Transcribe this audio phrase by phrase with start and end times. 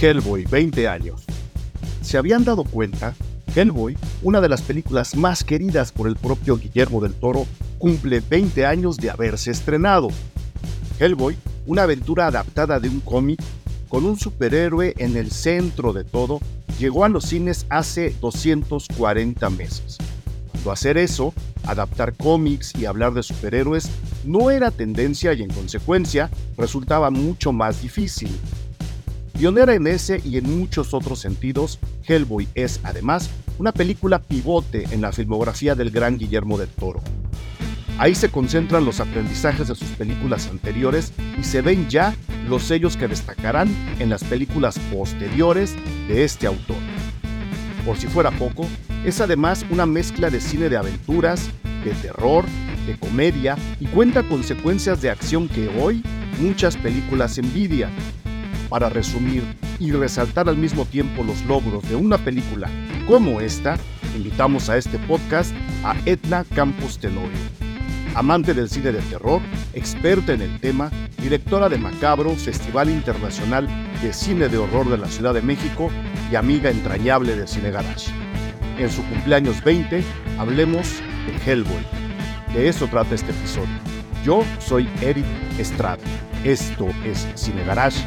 [0.00, 1.24] Hellboy 20 años.
[2.00, 3.14] ¿Se habían dado cuenta?
[3.54, 7.46] Hellboy, una de las películas más queridas por el propio Guillermo del Toro,
[7.78, 10.08] cumple 20 años de haberse estrenado.
[10.98, 11.36] Hellboy,
[11.66, 13.42] una aventura adaptada de un cómic
[13.90, 16.40] con un superhéroe en el centro de todo,
[16.78, 19.98] llegó a los cines hace 240 meses.
[20.50, 23.90] Cuando hacer eso, adaptar cómics y hablar de superhéroes,
[24.24, 28.30] no era tendencia y en consecuencia resultaba mucho más difícil.
[29.32, 35.00] Pionera en ese y en muchos otros sentidos, Hellboy es además una película pivote en
[35.00, 37.00] la filmografía del gran Guillermo del Toro.
[37.98, 42.14] Ahí se concentran los aprendizajes de sus películas anteriores y se ven ya
[42.48, 45.74] los sellos que destacarán en las películas posteriores
[46.08, 46.78] de este autor.
[47.84, 48.66] Por si fuera poco,
[49.04, 51.50] es además una mezcla de cine de aventuras,
[51.84, 52.44] de terror,
[52.86, 56.02] de comedia y cuenta con secuencias de acción que hoy
[56.40, 57.90] muchas películas envidian,
[58.70, 59.42] para resumir
[59.78, 62.70] y resaltar al mismo tiempo los logros de una película
[63.06, 63.76] como esta,
[64.16, 65.52] invitamos a este podcast
[65.84, 67.36] a Edna Campos Tenorio,
[68.14, 69.42] amante del cine de terror,
[69.74, 73.68] experta en el tema, directora de Macabro, Festival Internacional
[74.00, 75.90] de Cine de Horror de la Ciudad de México
[76.30, 78.12] y amiga entrañable de Cine Garage.
[78.78, 80.04] En su cumpleaños 20,
[80.38, 81.84] hablemos de Hellboy.
[82.54, 83.74] De eso trata este episodio.
[84.24, 85.26] Yo soy Eric
[85.58, 85.98] Estrada.
[86.44, 88.00] Esto es Cine Garage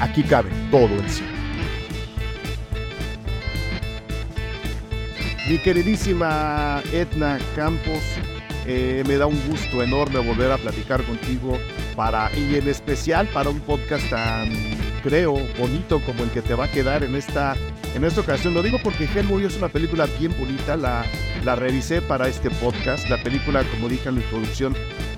[0.00, 1.28] Aquí cabe todo el cine.
[5.48, 8.02] Mi queridísima Edna Campos,
[8.66, 11.58] eh, me da un gusto enorme volver a platicar contigo
[11.94, 14.50] para, y en especial para un podcast tan,
[15.02, 17.56] creo, bonito como el que te va a quedar en esta,
[17.94, 18.54] en esta ocasión.
[18.54, 21.04] Lo digo porque Hellboy es una película bien bonita, la,
[21.44, 23.08] la revisé para este podcast.
[23.10, 24.74] La película, como dije en la introducción,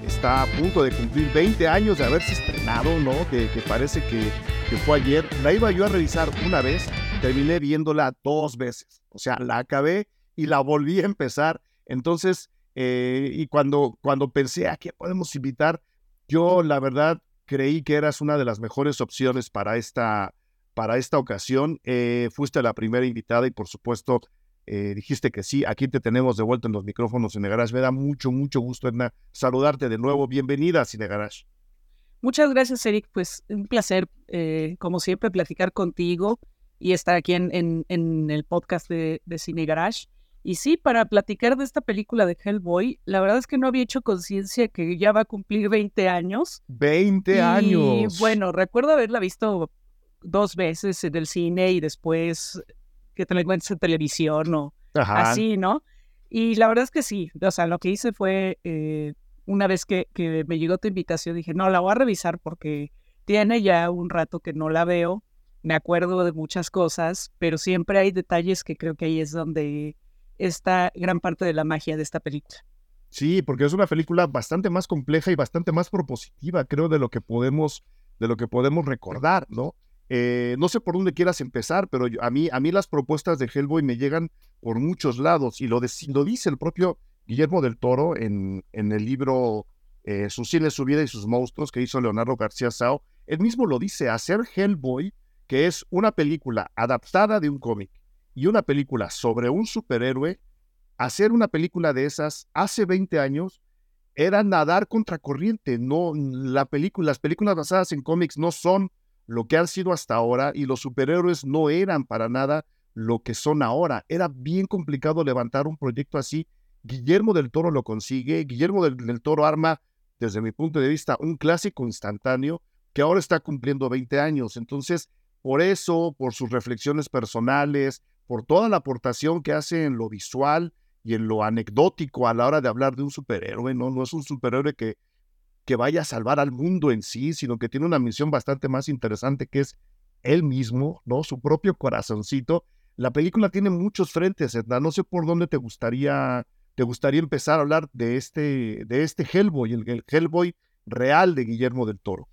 [0.06, 3.12] está a punto de cumplir 20 años de haberse estrenado, ¿no?
[3.30, 4.30] Que, parece que,
[4.68, 5.28] que, fue ayer.
[5.42, 6.86] La iba yo a revisar una vez,
[7.20, 9.02] terminé viéndola dos veces.
[9.10, 11.60] O sea, la acabé y la volví a empezar.
[11.86, 15.82] Entonces, eh, y cuando, cuando pensé a qué podemos invitar,
[16.28, 20.34] yo la verdad creí que eras una de las mejores opciones para esta,
[20.74, 21.80] para esta ocasión.
[21.84, 24.20] Eh, fuiste la primera invitada y por supuesto
[24.66, 27.72] eh, dijiste que sí, aquí te tenemos de vuelta en los micrófonos Garage.
[27.72, 30.26] Me da mucho, mucho gusto, Edna, saludarte de nuevo.
[30.26, 31.46] Bienvenida a Cine Garage.
[32.20, 33.08] Muchas gracias, Eric.
[33.12, 36.38] Pues un placer, eh, como siempre, platicar contigo
[36.78, 37.50] y estar aquí en,
[37.88, 40.06] en, el podcast de, de, Cine Garage.
[40.42, 43.82] Y sí, para platicar de esta película de Hellboy, la verdad es que no había
[43.82, 46.62] hecho conciencia que ya va a cumplir 20 años.
[46.68, 48.16] 20 años.
[48.16, 49.70] Y bueno, recuerdo haberla visto
[50.22, 52.62] dos veces en el cine y después
[53.14, 55.82] que te lo encuentres en televisión o así, ¿no?
[56.28, 59.14] Y la verdad es que sí, o sea, lo que hice fue, eh,
[59.46, 62.92] una vez que, que, me llegó tu invitación, dije, no, la voy a revisar porque
[63.24, 65.22] tiene ya un rato que no la veo,
[65.62, 69.96] me acuerdo de muchas cosas, pero siempre hay detalles que creo que ahí es donde
[70.38, 72.58] está gran parte de la magia de esta película.
[73.10, 77.08] Sí, porque es una película bastante más compleja y bastante más propositiva, creo, de lo
[77.08, 77.84] que podemos,
[78.20, 79.74] de lo que podemos recordar, ¿no?
[80.08, 83.50] Eh, no sé por dónde quieras empezar, pero a, mí, a mí las propuestas de
[83.52, 84.30] Hellboy me llegan
[84.60, 89.04] por muchos lados y lo, lo dice el propio Guillermo del Toro en, en el
[89.04, 89.66] libro
[90.04, 93.02] eh, Su cine, su vida y sus monstruos que hizo Leonardo García Sao.
[93.26, 95.12] Él mismo lo dice, hacer Hellboy,
[95.46, 97.90] que es una película adaptada de un cómic
[98.34, 100.38] y una película sobre un superhéroe,
[100.96, 103.60] hacer una película de esas hace 20 años
[104.14, 105.78] era nadar contra corriente.
[105.78, 108.90] No, la película, las películas basadas en cómics no son
[109.26, 113.34] lo que han sido hasta ahora y los superhéroes no eran para nada lo que
[113.34, 114.04] son ahora.
[114.08, 116.46] Era bien complicado levantar un proyecto así.
[116.86, 118.44] Guillermo del Toro lo consigue.
[118.44, 119.80] Guillermo del, Toro arma,
[120.18, 124.56] desde mi punto de vista, un clásico instantáneo que ahora está cumpliendo 20 años.
[124.56, 125.10] Entonces,
[125.42, 130.72] por eso, por sus reflexiones personales, por toda la aportación que hace en lo visual
[131.04, 133.90] y en lo anecdótico a la hora de hablar de un superhéroe, ¿no?
[133.90, 134.96] No es un superhéroe que
[135.66, 138.88] que vaya a salvar al mundo en sí, sino que tiene una misión bastante más
[138.88, 139.76] interesante que es
[140.22, 141.24] él mismo, ¿no?
[141.24, 142.64] Su propio corazoncito.
[142.96, 144.80] La película tiene muchos frentes, Edna.
[144.80, 149.24] No sé por dónde te gustaría, te gustaría empezar a hablar de este, de este
[149.24, 152.28] Hellboy, el, Hellboy real de Guillermo del Toro.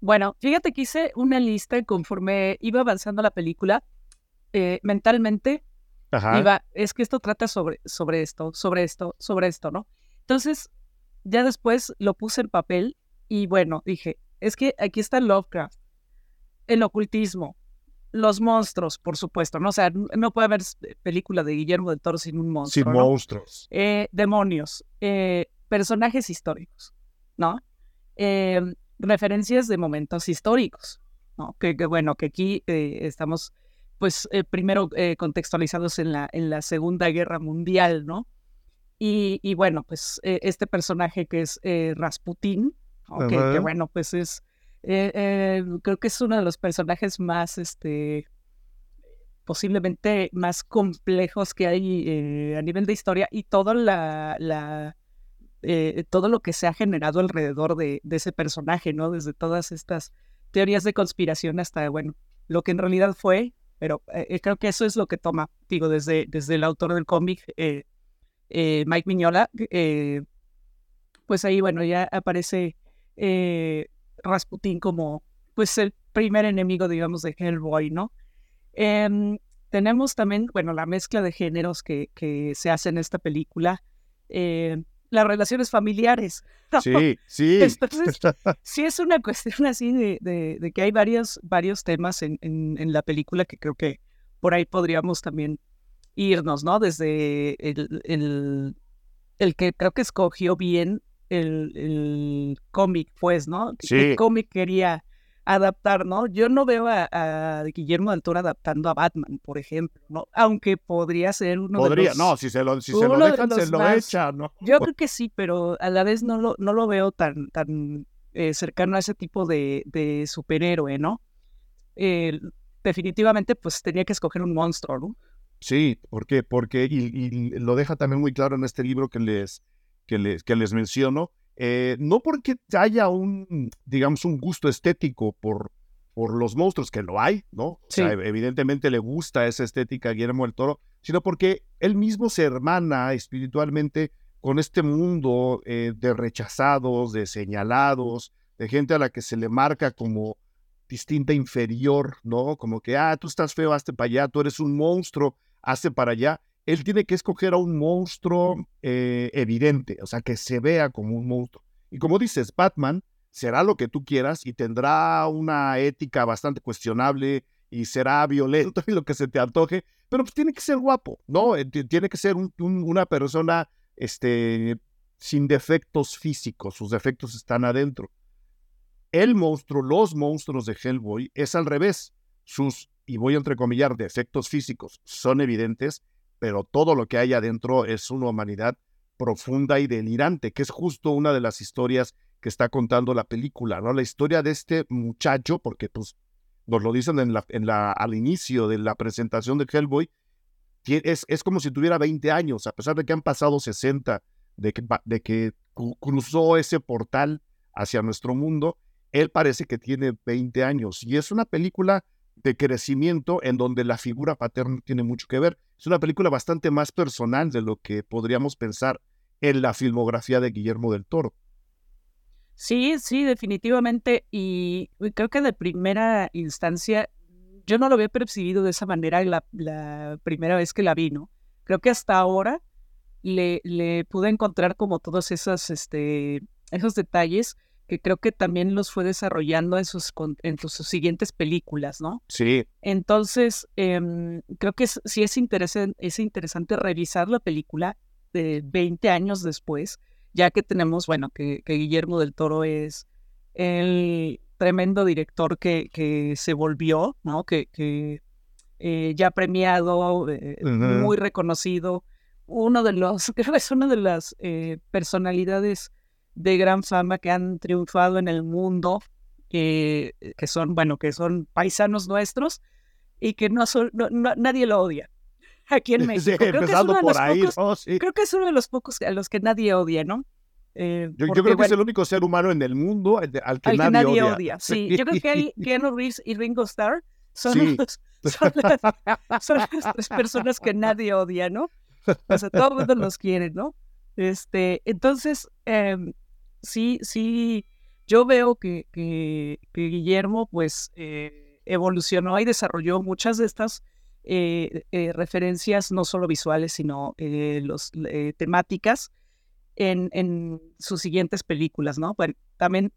[0.00, 3.84] Bueno, fíjate que hice una lista conforme iba avanzando la película,
[4.52, 5.64] eh, mentalmente,
[6.12, 9.86] iba, es que esto trata sobre, sobre esto, sobre esto, sobre esto, ¿no?
[10.20, 10.68] Entonces,
[11.22, 12.96] ya después lo puse en papel
[13.28, 15.78] y bueno, dije, es que aquí está Lovecraft,
[16.66, 17.56] el ocultismo,
[18.12, 19.70] los monstruos, por supuesto, ¿no?
[19.70, 20.60] O sea, no puede haber
[21.02, 22.84] película de Guillermo del Toro sin un monstruo.
[22.84, 23.66] Sin monstruos.
[23.70, 26.94] Eh, demonios, eh, personajes históricos,
[27.38, 27.58] ¿no?
[28.16, 31.00] Em, referencias de momentos históricos,
[31.38, 31.56] ¿no?
[31.58, 33.52] Que, bueno, que aquí estamos
[33.98, 38.26] pues primero contextualizados en la, en la Segunda Guerra Mundial, ¿no?
[38.98, 41.60] Y, bueno, pues este personaje que es
[41.94, 42.74] Rasputín,
[43.28, 44.42] que, bueno, pues es,
[44.82, 48.26] creo que es uno de los personajes más, este,
[49.44, 54.96] posiblemente más complejos que hay eh, a nivel de historia y todo, la, la
[55.62, 59.10] eh, todo lo que se ha generado alrededor de, ese personaje, ¿no?
[59.10, 60.12] Desde todas estas
[60.50, 62.14] teorías de conspiración hasta, bueno,
[62.48, 65.88] lo que en realidad fue, pero eh, creo que eso es lo que toma, digo,
[65.88, 67.44] desde, desde el autor del cómic,
[68.48, 69.50] Mike Miñola,
[71.26, 72.76] pues ahí, bueno, ya aparece
[74.22, 75.22] Rasputin como,
[75.54, 78.12] pues, el primer enemigo, digamos, de Hellboy, ¿no?
[78.72, 79.38] Em,
[79.70, 83.82] tenemos también, bueno, la mezcla de géneros que, que se hace en esta película.
[84.28, 84.82] Eh,
[85.12, 86.42] las relaciones familiares.
[86.80, 87.60] Sí, sí.
[88.62, 90.18] sí es una cuestión así de,
[90.58, 94.00] de, que hay varios, varios temas en, en, la película que creo que
[94.40, 95.60] por ahí podríamos también
[96.14, 96.78] irnos, ¿no?
[96.78, 98.74] Desde el, el,
[99.38, 101.02] el que creo que escogió bien
[101.32, 103.72] el, el cómic, pues, ¿no?
[103.80, 103.96] Sí.
[103.96, 105.04] ¿Qué cómic quería
[105.44, 106.26] adaptar, ¿no?
[106.26, 110.28] Yo no veo a, Guillermo del Toro adaptando a Batman, por ejemplo, ¿no?
[110.32, 112.18] Aunque podría ser uno podría, de los...
[112.18, 114.52] no, si se lo, si se lo dejan, se lo echan, ¿no?
[114.60, 118.06] Yo creo que sí, pero a la vez no lo, no lo veo tan, tan
[118.34, 121.20] eh, cercano a ese tipo de, de superhéroe, ¿no?
[122.82, 125.16] definitivamente, pues tenía que escoger un monstruo, ¿no?
[125.60, 126.42] Sí, ¿por qué?
[126.42, 129.62] Porque, y, lo deja también muy claro en este libro que les,
[130.12, 135.72] que les, que les menciono, eh, no porque haya un, digamos, un gusto estético por,
[136.12, 137.64] por los monstruos, que lo hay, ¿no?
[137.64, 142.28] O sea, evidentemente le gusta esa estética a Guillermo del Toro, sino porque él mismo
[142.28, 144.12] se hermana espiritualmente
[144.42, 149.48] con este mundo eh, de rechazados, de señalados, de gente a la que se le
[149.48, 150.36] marca como
[150.90, 152.56] distinta inferior, ¿no?
[152.56, 156.12] Como que, ah, tú estás feo, hazte para allá, tú eres un monstruo, hazte para
[156.12, 160.90] allá él tiene que escoger a un monstruo eh, evidente, o sea, que se vea
[160.90, 161.64] como un monstruo.
[161.90, 167.44] Y como dices, Batman será lo que tú quieras y tendrá una ética bastante cuestionable
[167.70, 171.18] y será violento y lo que se te antoje, pero pues tiene que ser guapo,
[171.26, 171.56] ¿no?
[171.56, 174.76] Eh, tiene que ser una persona este,
[175.18, 178.10] sin defectos físicos, sus defectos están adentro.
[179.10, 182.12] El monstruo, los monstruos de Hellboy es al revés.
[182.44, 186.02] Sus, y voy a entrecomillar, defectos físicos son evidentes,
[186.42, 188.76] pero todo lo que hay adentro es una humanidad
[189.16, 193.80] profunda y delirante, que es justo una de las historias que está contando la película,
[193.80, 193.92] ¿no?
[193.92, 196.16] La historia de este muchacho, porque pues
[196.66, 197.32] nos lo dicen en
[197.66, 200.10] la, al inicio de la presentación de Hellboy,
[200.84, 204.20] es, es como si tuviera 20 años, a pesar de que han pasado 60,
[204.56, 205.52] de que, de que
[206.00, 207.40] cruzó ese portal
[207.72, 208.78] hacia nuestro mundo,
[209.12, 211.04] él parece que tiene 20 años.
[211.04, 212.04] Y es una película
[212.42, 215.58] de crecimiento en donde la figura paterna tiene mucho que ver.
[215.78, 219.00] Es una película bastante más personal de lo que podríamos pensar
[219.40, 221.34] en la filmografía de Guillermo del Toro.
[222.54, 224.24] Sí, sí, definitivamente.
[224.30, 227.08] Y creo que de primera instancia
[227.66, 231.10] yo no lo había percibido de esa manera la, la primera vez que la vi,
[231.10, 231.30] ¿no?
[231.64, 232.60] Creo que hasta ahora
[233.22, 237.56] le, le pude encontrar como todos esos, este, esos detalles
[237.92, 242.22] que creo que también los fue desarrollando en sus, en sus siguientes películas, ¿no?
[242.26, 242.64] Sí.
[242.80, 247.98] Entonces, em, creo que sí es, interesante, es interesante revisar la película
[248.32, 250.00] de 20 años después,
[250.32, 253.06] ya que tenemos, bueno, que, Guillermo del Toro es
[253.52, 257.44] el tremendo director que, que se volvió, ¿no?
[257.44, 258.22] Que, que
[258.78, 262.04] eh, ya premiado, eh, muy reconocido,
[262.46, 265.92] uno de los, creo que es una de las eh, personalidades
[266.34, 269.00] de gran fama que han triunfado en el mundo,
[269.48, 270.14] que
[270.46, 272.62] son, bueno, que son paisanos nuestros
[273.20, 275.10] y que no son, nadie lo odia
[275.68, 276.36] aquí en México.
[276.38, 279.10] creo, que es uno de los pocos, creo que es uno de los pocos a
[279.10, 280.24] los que nadie odia, ¿no?
[280.74, 284.22] Eh, yo, creo que es el único ser humano en el mundo al que, nadie,
[284.22, 284.58] odia.
[284.58, 287.52] Sí, yo creo que Keanu Reeves y Ringo Starr son,
[289.40, 291.68] son, las, tres personas que nadie odia, ¿no?
[292.26, 293.74] O sea, todo el mundo los quiere, ¿no?
[294.16, 296.14] Este, entonces, em,
[296.62, 297.66] sí, sí,
[298.06, 303.82] yo veo que, que, Guillermo pues eh, evolucionó y desarrolló muchas de estas
[304.24, 307.92] eh, eh, referencias, no solo visuales, sino los,
[308.36, 309.12] temáticas
[309.76, 312.14] en, en, sus siguientes películas, ¿no?
[312.14, 312.92] Bueno, también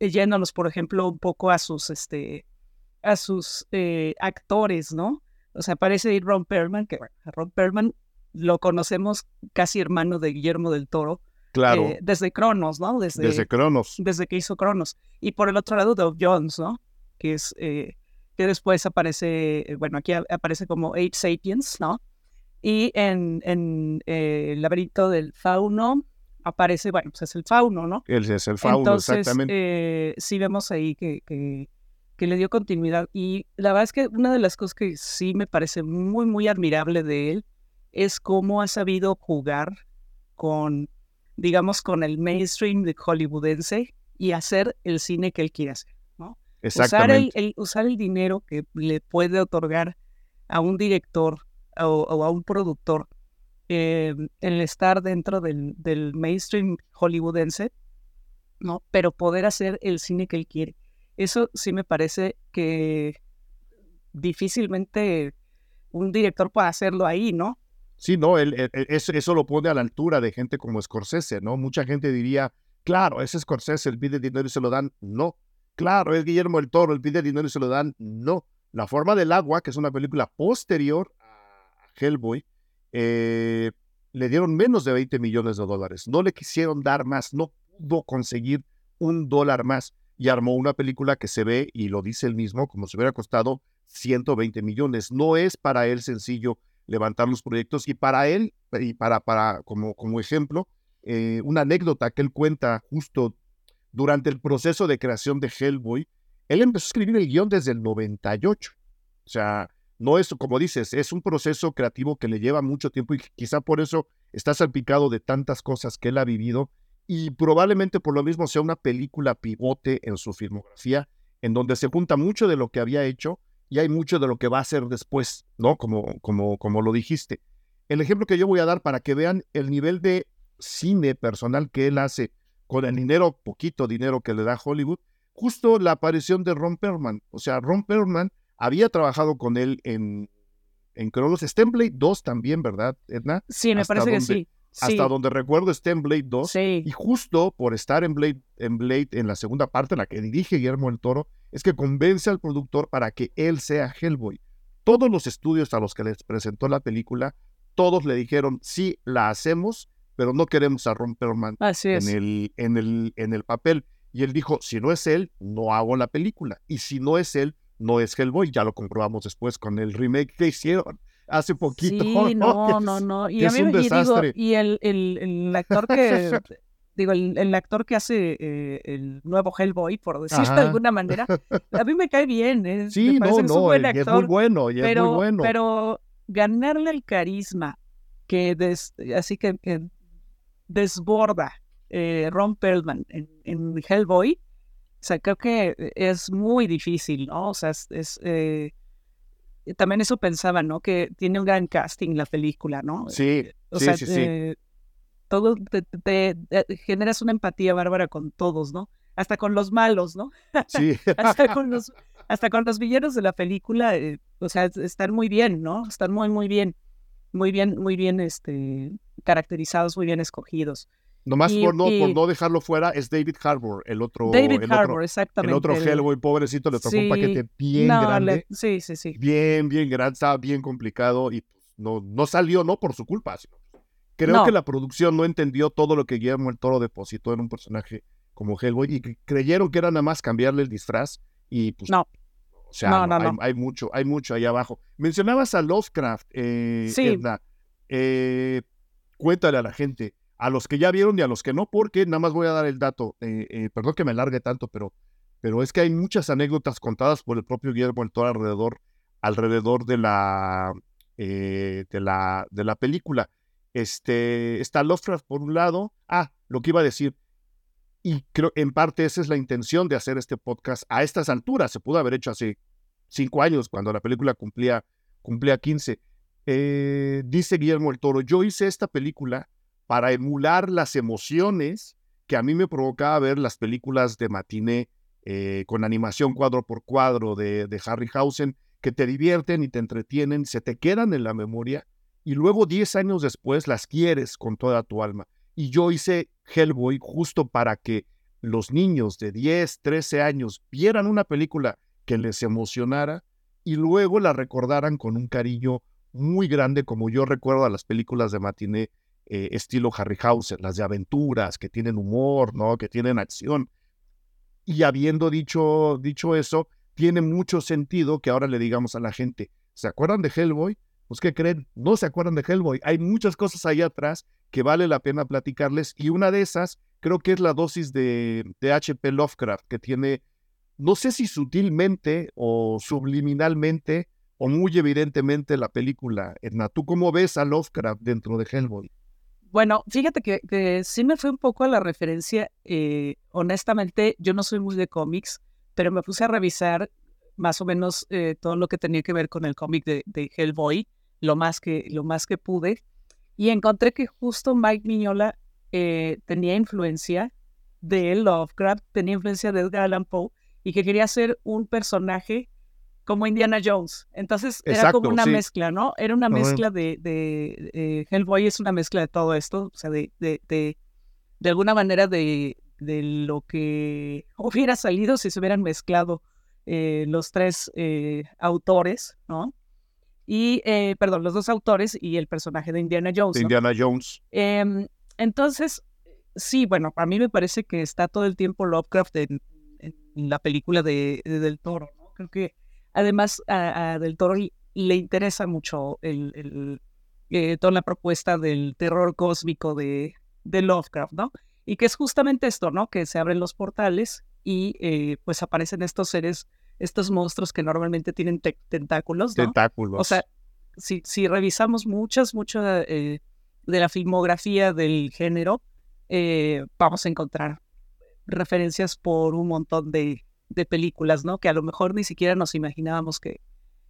[0.00, 2.46] yéndonos, por ejemplo, un poco a sus, este,
[3.02, 3.66] a sus
[4.20, 5.22] actores, ¿no?
[5.52, 7.94] O sea, aparece Ron Perlman, que bueno, Ron Perlman
[8.32, 11.20] lo conocemos casi hermano de Guillermo del Toro,
[11.52, 11.82] Claro.
[11.82, 12.98] Eh, desde Cronos, ¿no?
[12.98, 13.94] Desde, desde Cronos.
[13.98, 14.96] Desde que hizo Cronos.
[15.20, 16.80] Y por el otro lado, Dove Jones, ¿no?
[17.18, 17.54] que es
[18.38, 22.00] que después aparece, bueno, aquí aparece como Eight Sapiens, ¿no?
[22.62, 26.04] Y en, en el laberinto del fauno
[26.44, 28.04] aparece, bueno, pues es el fauno, ¿no?
[28.06, 30.14] Él es el fauno, Entonces, exactamente.
[30.18, 31.68] sí vemos ahí que, que,
[32.16, 33.08] que, le dio continuidad.
[33.12, 36.46] Y la verdad es que una de las cosas que sí me parece muy, muy
[36.46, 37.44] admirable de él
[37.92, 39.72] es cómo ha sabido jugar
[40.36, 40.88] con,
[41.38, 46.36] digamos, con el mainstream de hollywoodense y hacer el cine que él quiere hacer, ¿no?
[46.62, 49.96] Usar el, usar el dinero que le puede otorgar
[50.48, 51.46] a un director
[51.80, 53.08] o, a un productor
[53.68, 57.70] eh, el estar dentro del, del, mainstream hollywoodense,
[58.58, 58.82] ¿no?
[58.90, 60.74] Pero poder hacer el cine que él quiere.
[61.16, 63.14] Eso sí me parece que
[64.12, 65.34] difícilmente
[65.92, 67.58] un director puede hacerlo ahí, ¿no?
[67.98, 71.56] Sí, no, él, eso, lo pone a la altura de gente como Scorsese, ¿no?
[71.56, 72.52] Mucha gente diría,
[72.84, 74.92] claro, ese Scorsese, el pide dinero y se lo dan.
[75.00, 75.36] No.
[75.74, 77.96] Claro, es Guillermo el Toro, el pide dinero y se lo dan.
[77.98, 78.46] No.
[78.70, 82.44] La forma del agua, que es una película posterior a Hellboy,
[82.92, 83.72] eh,
[84.12, 86.06] le dieron menos de 20 millones de dólares.
[86.06, 88.62] No le quisieron dar más, no pudo conseguir
[88.98, 92.68] un dólar más y armó una película que se ve, y lo dice él mismo,
[92.68, 95.10] como si hubiera costado 120 millones.
[95.10, 96.58] No es para él sencillo
[96.88, 97.86] levantar los proyectos.
[97.86, 100.66] Y para él, y para, para como, como ejemplo,
[101.04, 103.36] eh, una anécdota que él cuenta justo
[103.92, 106.08] durante el proceso de creación de Hellboy,
[106.48, 108.72] él empezó a escribir el guion desde el 98.
[109.24, 109.68] O sea,
[109.98, 113.60] no es, como dices, es un proceso creativo que le lleva mucho tiempo y quizá
[113.60, 116.70] por eso está salpicado de tantas cosas que él ha vivido
[117.06, 121.08] y probablemente por lo mismo sea una película pivote en su filmografía,
[121.42, 124.36] en donde se junta mucho de lo que había hecho y hay mucho de lo
[124.36, 125.76] que va a hacer después, ¿no?
[125.76, 127.40] Como, como, como lo dijiste.
[127.88, 130.26] El ejemplo que yo voy a dar para que vean el nivel de
[130.58, 132.32] cine personal que él hace
[132.66, 134.98] con el dinero, poquito dinero que le da Hollywood,
[135.32, 137.22] justo la aparición de Ron Perlman.
[137.30, 140.28] O sea, Ron Perlman había trabajado con él en,
[140.94, 143.44] en Cronos Stemblade 2 también, ¿verdad, Edna?
[143.48, 144.48] Sí, me parece que sí.
[144.80, 146.50] Hasta donde recuerdo Stemblade 2.
[146.50, 146.82] Sí.
[146.84, 150.20] Y justo por estar en Blade, en Blade, en la segunda parte, en la que
[150.20, 154.40] dirige Guillermo el Toro, es que convence al productor para que él sea Hellboy.
[154.84, 157.34] Todos los estudios a los que les presentó la película,
[157.74, 162.76] todos le dijeron, sí, la hacemos, pero no queremos a Ron Perlman en, el, en,
[162.76, 163.84] el, en el papel.
[164.12, 166.60] Y él dijo, si no es él, no hago la película.
[166.66, 168.50] Y si no es él, no es Hellboy.
[168.50, 172.04] Ya lo comprobamos después con el remake que hicieron hace poquito.
[172.04, 173.30] Sí, no, no, no.
[173.30, 176.40] Y, a mí, y, digo, y el, el, el actor que
[176.98, 181.26] digo, el, actor que hace eh, el nuevo Hellboy, por decirlo de alguna manera,
[181.72, 182.66] a mí me cae bien.
[182.66, 182.90] ¿eh?
[182.90, 185.42] sí, no, no, es, muy bueno, y pero, es muy bueno.
[185.44, 187.78] Pero ganarle el carisma
[188.26, 188.56] que
[189.16, 189.56] así que,
[190.66, 191.52] desborda
[191.88, 197.50] eh, Ron Perlman en, Hellboy, o sea, creo que es muy difícil, ¿no?
[197.50, 198.20] O sea, es,
[199.76, 200.80] también eso pensaba, ¿no?
[200.80, 203.08] Que tiene un gran casting la película, ¿no?
[203.08, 204.54] Sí, o sí, sea, sí, sí
[205.28, 205.54] todo
[206.02, 206.36] te,
[206.84, 208.88] generas una empatía bárbara con todos, ¿no?
[209.14, 210.30] Hasta con los malos, ¿no?
[210.66, 210.98] Sí.
[211.16, 211.92] hasta, con los,
[212.26, 215.86] hasta con los villanos de la película, eh, o sea, están muy bien, ¿no?
[215.86, 216.74] Están muy, muy bien,
[217.32, 218.92] muy bien, muy bien este,
[219.24, 220.88] caracterizados, muy bien escogidos.
[221.28, 224.30] Nomás por, no, por no dejarlo fuera es David Harbour, el otro.
[224.32, 225.50] David el Harbour, otro, exactamente.
[225.50, 228.46] El otro Hellboy, pobrecito, le tocó un paquete bien grande.
[228.50, 229.14] sí, sí, sí.
[229.18, 233.36] Bien, bien grande, estaba bien complicado y pues, no, no salió, no por su culpa,
[233.36, 233.58] sino
[234.16, 237.48] Creo que la producción no entendió todo lo que Guillermo el Toro depositó en un
[237.48, 238.02] personaje
[238.34, 242.08] como Hellboy y creyeron que era nada más cambiarle el disfraz y pues no.
[242.68, 243.06] O sea,
[243.40, 244.80] hay, mucho, hay mucho ahí abajo.
[244.96, 247.40] Mencionabas a Lovecraft, eh, Edna.
[247.88, 248.62] Eh,
[249.16, 252.06] cuéntale a la gente, a los que ya vieron y a los que no, porque
[252.06, 253.16] nada más voy a dar el dato.
[253.20, 254.92] Eh, eh, perdón que me largue tanto, pero,
[255.40, 258.80] pero es que hay muchas anécdotas contadas por el propio Guillermo el Toro alrededor,
[259.20, 260.72] alrededor de la,
[261.16, 263.28] de la, de la película.
[263.74, 265.92] Este, está Lovecraft por un lado.
[266.08, 267.14] Ah, lo que iba a decir.
[268.02, 271.72] Y creo en parte esa es la intención de hacer este podcast a estas alturas.
[271.72, 272.58] Se pudo haber hecho hace
[273.08, 274.84] cinco años, cuando la película cumplía,
[275.22, 276.00] cumplía 15.
[276.46, 279.48] Eh, dice Guillermo el Toro, yo hice esta película
[279.88, 284.90] para emular las emociones que a mí me provocaba ver las películas de matiné
[285.24, 290.44] eh, con animación cuadro por cuadro de, de Harryhausen, que te divierten y te entretienen,
[290.44, 291.86] se te quedan en la memoria
[292.22, 295.26] y luego 10 años después las quieres con toda tu alma.
[295.54, 298.04] Y yo hice Hellboy justo para que
[298.42, 303.24] los niños de 10, 13 años vieran una película que les emocionara
[303.64, 308.32] y luego la recordaran con un cariño muy grande como yo recuerdo a las películas
[308.32, 308.90] de matiné
[309.28, 312.76] eh, estilo Harryhausen, las de aventuras, que tienen humor, ¿no?
[312.76, 313.68] que tienen acción.
[314.64, 319.50] Y habiendo dicho, dicho eso, tiene mucho sentido que ahora le digamos a la gente,
[319.74, 320.76] ¿se acuerdan de Hellboy?
[321.06, 321.66] Pues ¿qué creen?
[321.74, 322.80] No se acuerdan de Hellboy.
[322.82, 327.18] Hay muchas cosas ahí atrás que vale la pena platicarles y una de esas creo
[327.18, 329.12] que es la dosis de, de H.P.
[329.12, 330.22] Lovecraft que tiene,
[330.76, 336.34] no sé si sutilmente o subliminalmente o muy evidentemente la película.
[336.42, 338.90] Edna, ¿tú cómo ves a Lovecraft dentro de Hellboy?
[339.50, 342.50] Bueno, fíjate que, sí me fue un poco a la referencia.
[342.64, 345.40] Eh, honestamente, yo no soy muy de cómics,
[345.74, 346.90] pero me puse a revisar
[347.36, 350.86] más o menos eh, todo lo que tenía que ver con el cómic de, Hellboy,
[351.20, 352.82] lo más, que, lo más que pude,
[353.36, 355.38] y encontré que justo Mike Miñola
[355.72, 357.32] eh, tenía influencia
[357.80, 360.30] de Lovecraft, tenía influencia de Edgar Allan Poe,
[360.64, 362.50] y que quería ser un personaje
[363.08, 364.06] como Indiana Jones.
[364.12, 365.94] Entonces era como una mezcla, ¿no?
[365.96, 369.88] Era una mezcla de, de, eh, Hellboy es una mezcla de todo esto, o sea,
[369.88, 376.20] de, de, de, alguna manera de, de lo que hubiera salido si se hubieran mezclado
[376.66, 379.54] eh, los tres eh, autores, ¿no?
[380.26, 380.60] Y,
[380.98, 383.40] perdón, los dos autores y el personaje de Indiana Jones.
[383.40, 384.20] Indiana Jones.
[384.30, 384.86] Em,
[385.16, 385.82] entonces,
[386.36, 389.40] sí, bueno, a mí me parece que está todo el tiempo Lovecraft en,
[389.78, 392.12] en la película de, del toro, ¿no?
[392.14, 392.54] Creo que
[392.92, 394.34] Además, a, Del Toro
[394.74, 396.80] le interesa mucho el,
[397.30, 400.14] eh, toda la propuesta del terror cósmico de,
[400.44, 401.32] de, Lovecraft, ¿no?
[401.64, 402.88] Y que es justamente esto, ¿no?
[402.88, 408.12] Que se abren los portales y eh, pues aparecen estos seres, estos monstruos que normalmente
[408.12, 409.44] tienen tentáculos, ¿no?
[409.44, 410.00] Tentáculos.
[410.00, 410.24] O sea,
[410.76, 413.20] si, si revisamos muchas, muchas eh,
[413.66, 415.60] de la filmografía del género,
[416.78, 417.60] vamos a encontrar
[418.26, 421.38] referencias por un montón de, de películas, ¿no?
[421.38, 423.40] Que a lo mejor ni siquiera nos imaginábamos que,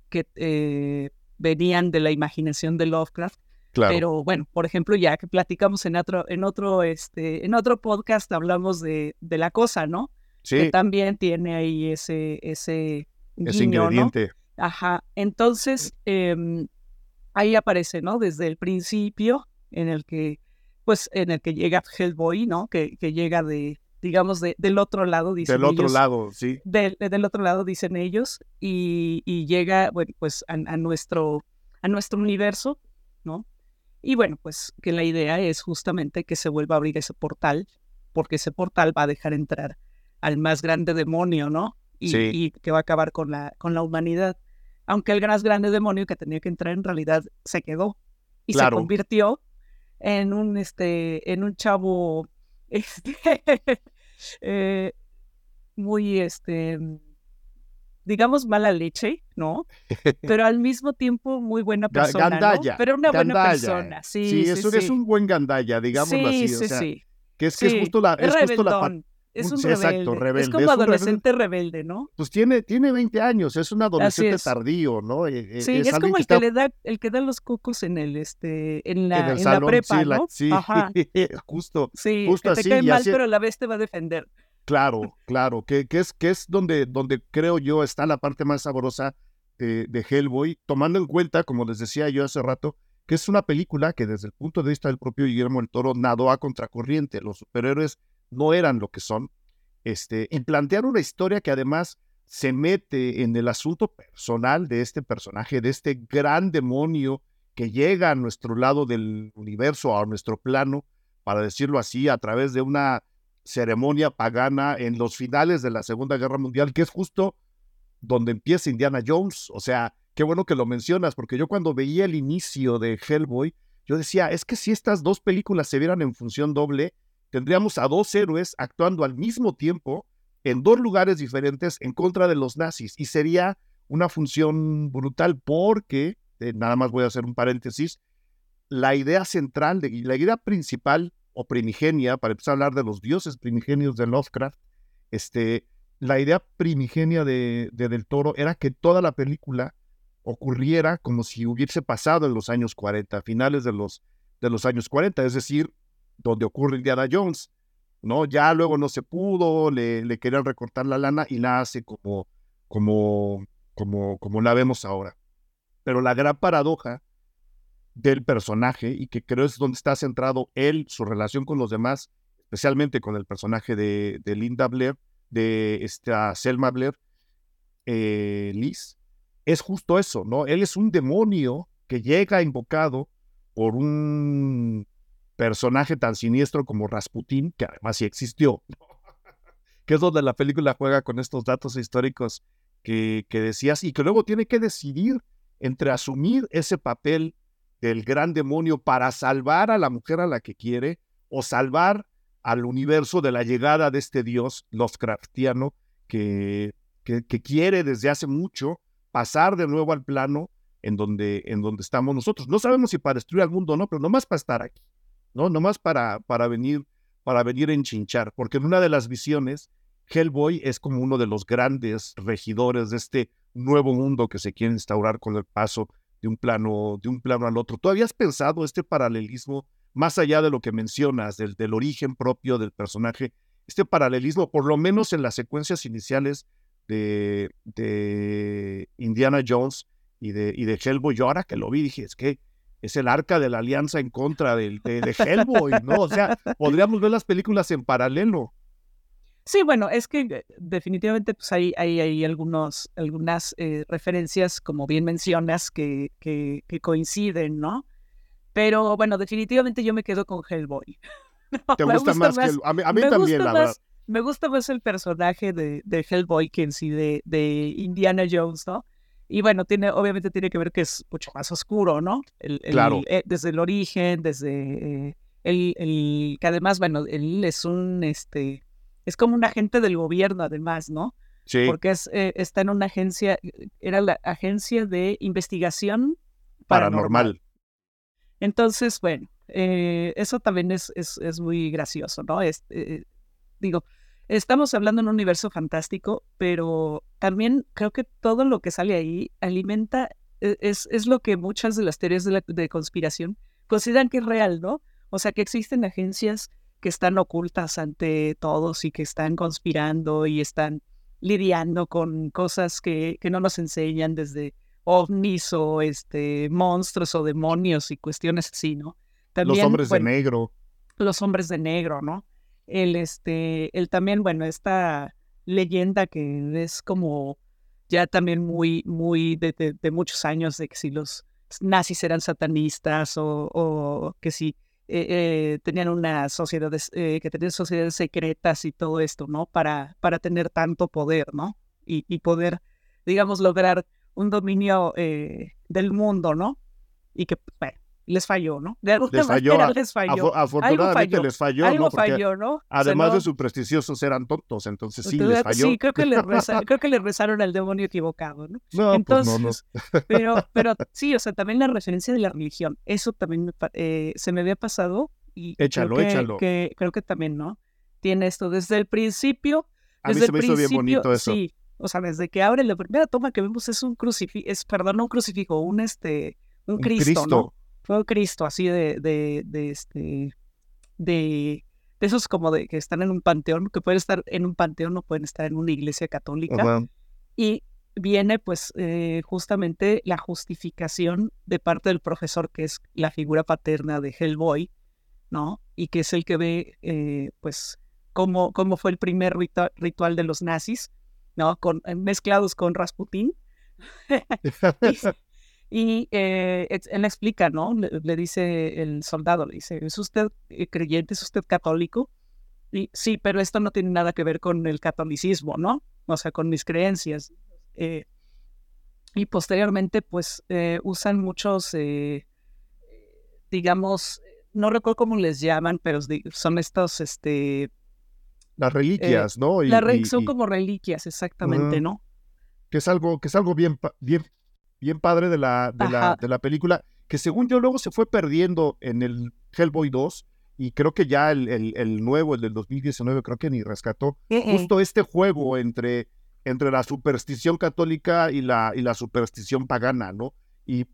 [0.09, 3.39] que eh, venían de la imaginación de Lovecraft.
[3.73, 3.95] Claro.
[3.95, 8.31] Pero bueno, por ejemplo, ya que platicamos en otro, en otro, este, en otro podcast,
[8.33, 10.11] hablamos de, de la cosa, ¿no?
[10.43, 10.57] Sí.
[10.57, 14.31] Que también tiene ahí ese, ese, ingrediente.
[14.57, 15.05] Ajá.
[15.15, 16.67] Entonces, em,
[17.35, 18.19] ahí aparece, ¿no?
[18.19, 20.41] Desde el principio, en el que,
[20.85, 22.67] pues, en el que llega Hellboy, ¿no?
[22.69, 26.61] Que, que llega de, digamos, de, del otro lado, dicen Del otro lado, sí.
[26.65, 31.45] Del, del otro lado, dicen ellos, y, y llega, bueno, pues a, nuestro,
[31.83, 32.79] a nuestro universo,
[33.25, 33.45] ¿no?
[34.01, 37.67] Y bueno, pues que la idea es justamente que se vuelva a abrir ese portal,
[38.13, 39.79] porque ese portal va a dejar entrar
[40.21, 41.77] al más grande demonio, ¿no?
[41.99, 44.37] Y, y que va a acabar con la, con la humanidad.
[44.87, 47.97] Aunque el más grande demonio que tenía que entrar en realidad se quedó
[48.47, 49.41] y se convirtió
[50.01, 52.29] en un, este, en un chavo
[52.71, 53.17] este,
[54.41, 54.93] eh,
[55.77, 56.79] muy, este,
[58.05, 59.67] digamos, mala leche, ¿no?
[60.23, 62.29] Pero al mismo tiempo muy buena persona.
[62.31, 62.77] Gandaya.
[62.77, 64.45] Pero una buena persona, sí.
[64.45, 66.49] Sí, es, sí, un, buen gandalla, digámoslo así.
[66.49, 67.05] Sí, sí.
[67.37, 68.15] Que es, que es justo la...
[68.15, 69.01] Es, justo la
[69.41, 70.43] es un Exacto, rebelde.
[70.43, 72.11] Es como adolescente rebelde, ¿no?
[72.17, 75.27] Pues tiene, tiene 20 años, es un adolescente tardío, ¿no?
[75.27, 77.99] E, e, sí, es, como el que, le da, el que da los cocos en
[77.99, 80.27] el, este, en la, en, la prepa, ¿no?
[80.29, 80.51] sí,
[81.47, 84.29] justo, sí, justo que te cae mal, pero a la vez te va a defender.
[84.65, 88.63] Claro, claro, que, que es, que es donde, donde creo yo está la parte más
[88.63, 89.15] sabrosa
[89.59, 92.77] de, de Hellboy, tomando en cuenta, como les decía yo hace rato,
[93.09, 95.95] que es una película que desde el punto de vista del propio Guillermo del Toro
[95.97, 97.23] nadó a contracorriente.
[97.23, 97.99] Los superhéroes
[98.31, 99.31] no eran lo que son,
[99.85, 105.03] este, y plantear una historia que además se mete en el asunto personal de este
[105.03, 107.23] personaje, de este gran demonio
[107.55, 110.85] que llega a nuestro lado del universo, a nuestro plano,
[111.25, 113.03] para decirlo así, a través de una
[113.45, 117.35] ceremonia pagana en los finales de la Segunda Guerra Mundial, que es justo
[118.01, 119.49] donde empieza Indiana Jones.
[119.51, 123.55] O sea, qué bueno que lo mencionas, porque yo cuando veía el inicio de Hellboy,
[123.87, 126.93] yo decía, es que si estas dos películas se vieran en función doble,
[127.31, 130.07] tendríamos a dos héroes actuando al mismo tiempo
[130.45, 136.17] en dos lugares diferentes en contra de los nazis y sería una función brutal porque,
[136.41, 138.01] eh, nada más voy a hacer un paréntesis,
[138.69, 143.01] la idea central, de, la idea principal o primigenia, para empezar a hablar de los
[143.01, 144.59] dioses primigenios de Lovecraft,
[145.11, 145.65] este,
[146.01, 149.75] la idea primigenia de, de Del Toro era que toda la película
[150.23, 154.03] ocurriera como si hubiese pasado en los años 40, finales de los,
[154.41, 155.73] de los años 40, es decir,
[156.19, 157.51] donde ocurre Indiana Jones,
[158.03, 158.25] ¿no?
[158.25, 162.29] Ya luego no se pudo, le, le querían recortar la lana y la hace como,
[162.69, 165.17] como, como, como la vemos ahora.
[165.85, 167.03] Pero la gran paradoja
[167.95, 172.11] del personaje, y que creo es donde está centrado él, su relación con los demás,
[172.45, 174.97] especialmente con el personaje de, de Linda Blair,
[175.31, 176.99] de esta Selma Blair,
[177.87, 178.99] eh, Liz,
[179.45, 180.47] es justo eso, ¿no?
[180.47, 183.09] Él es un demonio que llega invocado
[183.55, 184.87] por un
[185.39, 188.61] personaje tan siniestro como Rasputín, que además sí existió,
[189.87, 192.43] que es donde la película juega con estos datos históricos
[192.83, 195.23] que, que decías y que luego tiene que decidir
[195.61, 197.37] entre asumir ese papel
[197.81, 200.99] del gran demonio para salvar a la mujer a la que quiere
[201.29, 202.05] o salvar
[202.43, 205.73] al universo de la llegada de este dios Lovecraftiano
[206.09, 206.75] que,
[207.05, 208.81] que, que, quiere desde hace mucho
[209.13, 210.51] pasar de nuevo al plano
[210.83, 212.49] en donde, en donde estamos nosotros.
[212.49, 214.83] No sabemos si para destruir al mundo o no, pero nomás para estar aquí,
[215.35, 215.49] ¿no?
[215.49, 216.85] Nomás para, para venir,
[217.25, 219.71] para venir a enchinchar, porque en una de las visiones,
[220.09, 224.73] Hellboy es como uno de los grandes regidores de este nuevo mundo que se quiere
[224.73, 225.89] instaurar con el paso
[226.23, 227.79] de un plano, de un plano al otro.
[227.79, 232.59] ¿Tú habías pensado este paralelismo, más allá de lo que mencionas, del, del origen propio
[232.59, 233.33] del personaje,
[233.67, 236.47] este paralelismo, por lo menos en las secuencias iniciales
[236.89, 239.87] de, de Indiana Jones
[240.21, 242.41] y de, y de Hellboy, yo ahora que lo vi dije, es que
[242.83, 246.03] es el arca de la alianza en contra de, de, de Hellboy, ¿no?
[246.03, 248.53] O sea, podríamos ver las películas en paralelo.
[249.49, 254.87] Sí, bueno, es que eh, definitivamente pues hay, hay, hay algunos, algunas eh, referencias, como
[254.87, 257.87] bien mencionas, que, que, coinciden, ¿no?
[258.53, 260.99] Pero bueno, definitivamente yo me quedo con Hellboy.
[261.79, 262.61] ¿Te gusta, más, que el...
[262.63, 263.77] A mí, también, la verdad.
[264.07, 268.67] Me gusta más el personaje de, de Hellboy que en sí de, de, Indiana Jones,
[268.67, 268.85] ¿no?
[269.29, 272.23] Y bueno, tiene, obviamente tiene que ver que es mucho más oscuro, ¿no?
[272.39, 273.03] El, claro.
[273.07, 278.65] Eh, desde el origen, desde el, el, que además, bueno, él es un, este,
[279.05, 281.15] es como un agente del gobierno, además, ¿no?
[281.45, 281.65] Sí.
[281.67, 283.39] Porque es, eh, está en una agencia,
[283.81, 286.19] era la agencia de investigación
[286.67, 287.41] paranormal.
[288.41, 292.43] Entonces, bueno, eh, eso también es, es, muy gracioso, ¿no?
[292.43, 293.05] Es, eh,
[293.61, 293.85] digo,
[294.29, 299.31] estamos hablando de un universo fantástico, pero también creo que todo lo que sale ahí
[299.41, 300.11] alimenta,
[300.41, 303.37] es, es lo que muchas de las teorías de, de conspiración
[303.67, 304.83] consideran que es real, ¿no?
[305.11, 310.41] O sea, que existen agencias que están ocultas ante todos y que están conspirando y
[310.41, 310.83] están
[311.21, 317.91] lidiando con cosas que, que no nos enseñan desde ovnis o este, monstruos o demonios
[317.91, 318.97] y cuestiones así, ¿no?
[319.33, 320.53] También, los hombres de negro.
[320.97, 322.25] Los hombres de negro, ¿no?
[322.69, 325.15] El, este, el también, bueno, esta
[325.47, 327.39] leyenda que es como
[327.89, 331.25] ya también muy, muy de, de, muchos años de que si los
[331.61, 334.55] nazis eran satanistas o, o que si
[334.89, 339.47] eh, eh, tenían una sociedad, eh, que tenían sociedades secretas y todo esto, ¿no?
[339.47, 341.57] Para, para tener tanto poder, ¿no?
[341.87, 342.61] Y, y poder,
[343.07, 346.59] digamos, lograr un dominio del mundo, ¿no?
[347.15, 348.79] Y que, bueno, les falló, ¿no?
[348.81, 350.35] De alguna les falló, manera les falló.
[350.35, 351.91] afortunadamente les falló, Algo ¿no?
[351.91, 352.63] falló, ¿no?
[352.71, 355.67] Además de sus eran tontos, entonces sí les falló.
[355.67, 356.19] Sí, creo que les,
[356.67, 358.61] creo que les rezaron al demonio equivocado, ¿no?
[358.73, 360.05] No, entonces, pues no, no.
[360.09, 364.33] Pero, pero sí, o sea, también la referencia de la religión, eso también eh, se
[364.33, 366.37] me había pasado y échalo, creo que, échalo.
[366.39, 367.59] Que, creo que también, ¿no?
[368.01, 369.67] Tiene esto desde el principio.
[370.03, 371.33] A desde mí se me hizo bien bonito eso.
[371.33, 374.65] Sí, o sea, desde que abre la primera toma que vemos es un crucifijo, es,
[374.65, 377.27] perdón, no un crucifijo, un este, un, Un Cristo, Cristo.
[377.27, 377.55] ¿no?
[377.89, 380.35] Fue Cristo, así de, de, de este,
[380.99, 381.65] de,
[382.01, 384.95] de esos como de que están en un panteón, que pueden estar en un panteón
[384.99, 386.61] o pueden estar en una iglesia católica.
[386.61, 386.85] Ajá.
[387.35, 387.63] Y
[387.95, 394.03] viene pues eh, justamente la justificación de parte del profesor, que es la figura paterna
[394.03, 394.71] de Hellboy,
[395.31, 395.63] ¿no?
[395.75, 397.79] Y que es el que ve eh, pues
[398.13, 400.91] cómo, cómo fue el primer ritual, ritual de los nazis,
[401.37, 401.57] ¿no?
[401.57, 403.33] Con, mezclados con Rasputín.
[405.71, 407.75] Y eh, él explica, ¿no?
[407.75, 411.15] Le, le, dice el soldado, le dice, ¿es usted eh, creyente?
[411.15, 412.11] ¿Es usted católico?
[412.73, 415.83] Y sí, pero esto no tiene nada que ver con el catolicismo, ¿no?
[416.07, 417.33] O sea, con mis creencias.
[417.75, 418.05] Eh,
[419.15, 422.27] y posteriormente, pues, eh, usan muchos, eh,
[423.51, 424.21] digamos,
[424.53, 426.01] no recuerdo cómo les llaman, pero
[426.31, 427.71] son estos, este...
[428.57, 429.63] Las reliquias, ¿no?
[429.63, 431.83] Y, la re y, son como reliquias, exactamente, uh -huh.
[431.83, 432.03] ¿no?
[432.71, 434.25] Que es algo, que es algo bien, bien
[434.81, 438.07] bien padre de la, de la, de la, película, que según yo luego se fue
[438.07, 442.53] perdiendo en el Hellboy 2 y creo que ya el, el, el nuevo, el del
[442.53, 444.53] 2019, creo que ni rescató uh -uh.
[444.53, 446.09] justo este juego entre,
[446.45, 450.35] entre la superstición católica y la, y la superstición pagana, ¿no?
[450.67, 450.87] Y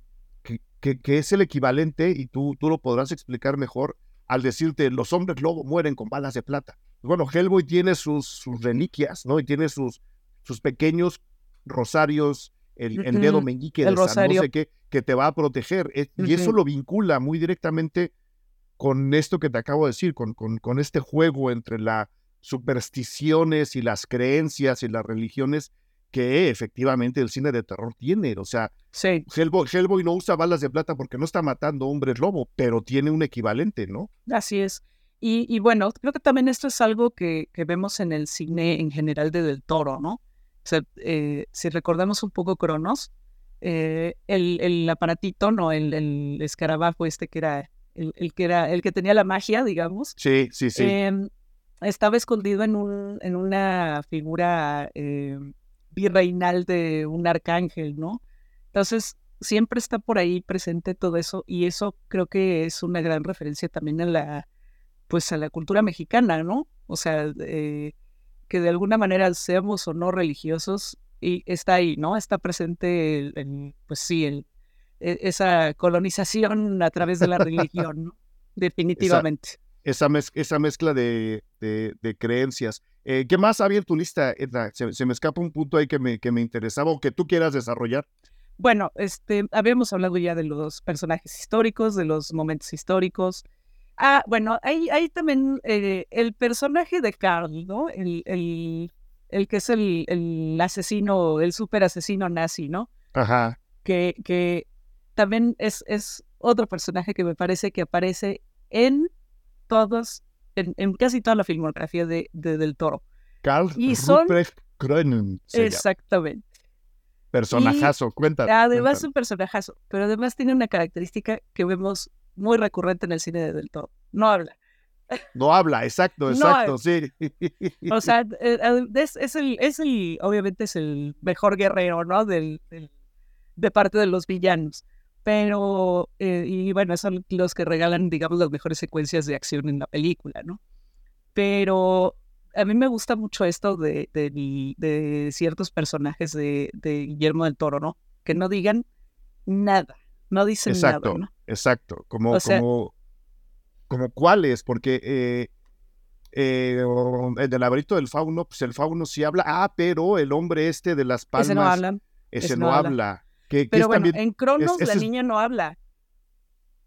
[0.42, 4.90] que, que, que, es el equivalente, y tú, tú lo podrás explicar mejor, al decirte
[4.90, 6.78] los hombres lobo mueren con balas de plata.
[7.02, 9.38] Bueno, Hellboy tiene sus, sus reliquias, ¿no?
[9.38, 10.00] Y tiene sus,
[10.42, 11.20] sus pequeños
[11.66, 15.34] rosarios el, el dedo meñique el de San no sé qué, que te va a
[15.34, 15.90] proteger.
[15.94, 16.28] Es, uh -huh.
[16.28, 18.12] Y eso lo vincula muy directamente
[18.76, 22.08] con esto que te acabo de decir, con, con, con este juego entre las
[22.40, 25.72] supersticiones y las creencias y las religiones
[26.10, 28.34] que efectivamente el cine de terror tiene.
[28.38, 29.24] O sea, sí.
[29.34, 33.10] Hellboy, Hellboy no usa balas de plata porque no está matando hombres lobo, pero tiene
[33.10, 34.10] un equivalente, ¿no?
[34.30, 34.84] Así es.
[35.18, 38.78] Y, y bueno, creo que también esto es algo que, que, vemos en el cine
[38.80, 40.20] en general de Del Toro, ¿no?
[40.96, 43.12] Eh, si recordamos un poco Cronos,
[43.60, 48.70] eh, el, el, aparatito, no, el, el, escarabajo este que era el, el, que era
[48.70, 50.14] el que tenía la magia, digamos.
[50.16, 50.84] Sí, sí, sí.
[50.84, 51.28] Em,
[51.80, 55.54] estaba escondido en un, en una figura em,
[55.90, 58.22] virreinal de un arcángel, ¿no?
[58.66, 63.24] Entonces, siempre está por ahí presente todo eso y eso creo que es una gran
[63.24, 64.48] referencia también a la,
[65.08, 66.66] pues a la cultura mexicana, ¿no?
[66.86, 67.92] O sea, eh,
[68.48, 72.16] que de alguna manera seamos o no religiosos y está ahí, ¿no?
[72.16, 73.32] Está presente,
[73.86, 74.46] pues sí, el,
[75.00, 78.16] e, esa colonización a través de la religión, ¿no?
[78.56, 79.58] Definitivamente.
[79.82, 82.82] Esa, esa, mezcla de, de, creencias.
[83.04, 84.70] Eh, ¿Qué más había en tu lista, Edna?
[84.72, 87.52] Se, me escapa un punto ahí que me, que me interesaba o que tú quieras
[87.52, 88.06] desarrollar.
[88.56, 93.44] Bueno, este, habíamos hablado ya de los personajes históricos, de los momentos históricos.
[93.96, 97.88] Ah, bueno, hay, hay también eh, el personaje de Carl, ¿no?
[97.88, 98.92] El, el,
[99.28, 102.90] el que es el, el, asesino, el super asesino nazi, ¿no?
[103.12, 103.60] Ajá.
[103.84, 104.66] Que, que
[105.14, 109.08] también es, es otro personaje que me parece que aparece en
[109.66, 110.22] todos,
[110.56, 113.02] en, casi toda la filmografía de, del Toro.
[113.42, 114.26] Carl y son...
[115.52, 116.46] Exactamente.
[117.30, 118.52] Personajazo, cuéntame.
[118.52, 123.20] Además es un personajazo, pero además tiene una característica que vemos muy recurrente en el
[123.20, 123.90] cine de Del Toro.
[124.12, 124.56] No habla.
[125.34, 127.12] No habla, exacto, exacto, sí.
[127.90, 128.58] O sea, eh,
[128.94, 132.24] es, el, es el, obviamente es el mejor guerrero, ¿no?
[132.24, 132.60] Del,
[133.56, 134.84] de parte de los villanos.
[135.22, 139.78] Pero, eh, y bueno, son los que regalan, digamos, las mejores secuencias de acción en
[139.78, 140.60] la película, ¿no?
[141.32, 142.16] Pero
[142.54, 147.96] a mí me gusta mucho esto de, de, ciertos personajes de, Guillermo del Toro, ¿no?
[148.22, 148.86] Que no digan
[149.46, 149.96] nada,
[150.30, 152.94] no dicen exacto, nada, Exacto, como, como,
[153.88, 155.48] como cuáles, porque eh,
[156.32, 156.82] eh,
[157.38, 160.94] en el laberinto del fauno, pues el fauno sí habla, ah, pero el hombre este
[160.94, 161.48] de las palmas.
[161.48, 161.98] Ese no habla.
[162.30, 163.26] Ese, no, habla.
[163.48, 165.78] Que, pero bueno, en Cronos la niña no habla.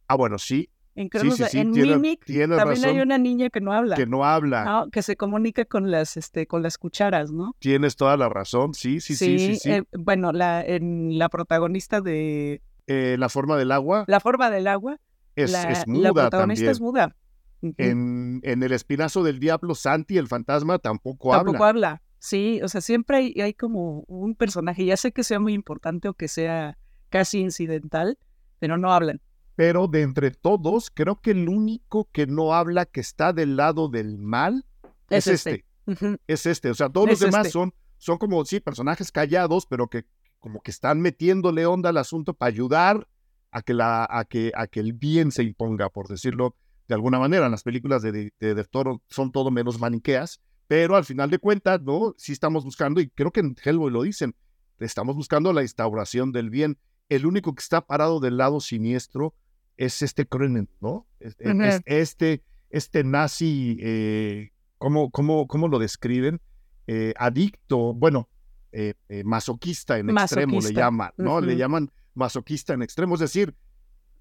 [0.07, 1.09] Ah, bueno, sí, en,
[1.53, 3.95] en Mimic también hay una niña que no habla.
[3.95, 4.87] Que no habla.
[4.91, 7.55] Que se comunica con las, este, con las cucharas, ¿no?
[7.59, 9.37] Tienes toda la razón, sí, sí, sí.
[9.37, 12.63] sí, sí, eh, bueno, la, en la protagonista de...
[12.87, 14.05] Eh, la forma del agua.
[14.07, 14.99] La forma del agua.
[15.35, 17.15] Es, la, es muda La protagonista es muda.
[17.61, 21.45] En, en, El Espinazo del Diablo, Santi, el fantasma, tampoco, habla.
[21.45, 22.01] Tampoco habla.
[22.19, 26.07] Sí, o sea, siempre hay, hay como un personaje, ya sé que sea muy importante
[26.07, 26.77] o que sea
[27.09, 28.17] casi incidental,
[28.59, 29.21] pero no hablan
[29.57, 33.89] pero de entre todos, creo que el único que no habla que está del lado
[33.89, 34.67] del mal
[35.09, 35.65] es, este.
[35.87, 36.19] este.
[36.27, 36.69] Es este.
[36.69, 37.53] O sea, todos los demás este.
[37.53, 40.05] son, son como, sí, personajes callados, pero que
[40.47, 43.05] como que están metiéndole onda al asunto para ayudar
[43.51, 46.55] a que, la, a que, a que el bien se imponga, por decirlo
[46.87, 47.49] de alguna manera.
[47.49, 52.15] Las películas de, de, Toro son todo menos maniqueas, pero al final de cuentas, ¿no?
[52.17, 54.35] Sí estamos buscando, y creo que en Hellboy lo dicen,
[54.79, 56.77] estamos buscando la instauración del bien.
[57.09, 59.33] El único que está parado del lado siniestro
[59.75, 61.07] es este Cronen, ¿no?
[61.19, 66.39] E, este, este nazi, eh, ¿cómo, cómo, cómo, lo describen?
[66.87, 68.29] Eh, adicto, bueno,
[68.71, 71.41] eh, masoquista en extremo le llaman, ¿no?
[71.41, 73.55] Le llaman masoquista en extremo, es decir,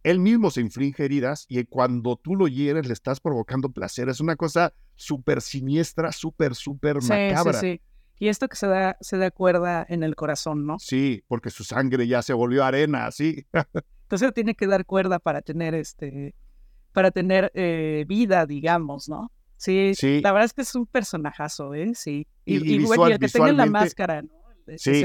[0.07, 4.09] él mismo se inflige heridas y cuando tú lo hieres le estás provocando placer.
[4.09, 7.55] Es una cosa súper siniestra, súper, súper macabra.
[7.55, 7.81] Sí, sí.
[8.19, 10.79] Y esto que se da, se da cuerda en el corazón, ¿no?
[10.79, 13.47] Sí, porque su sangre ya se volvió arena, sí.
[14.03, 16.37] Entonces tiene que dar cuerda para tener este,
[16.93, 19.33] para tener eh, vida, digamos, ¿no?
[19.57, 21.93] Sí, sí, la verdad es que es un personajazo, ¿eh?
[21.95, 22.29] Sí.
[22.45, 24.31] Y, el que tenga la máscara, ¿no?
[24.77, 25.05] Sí.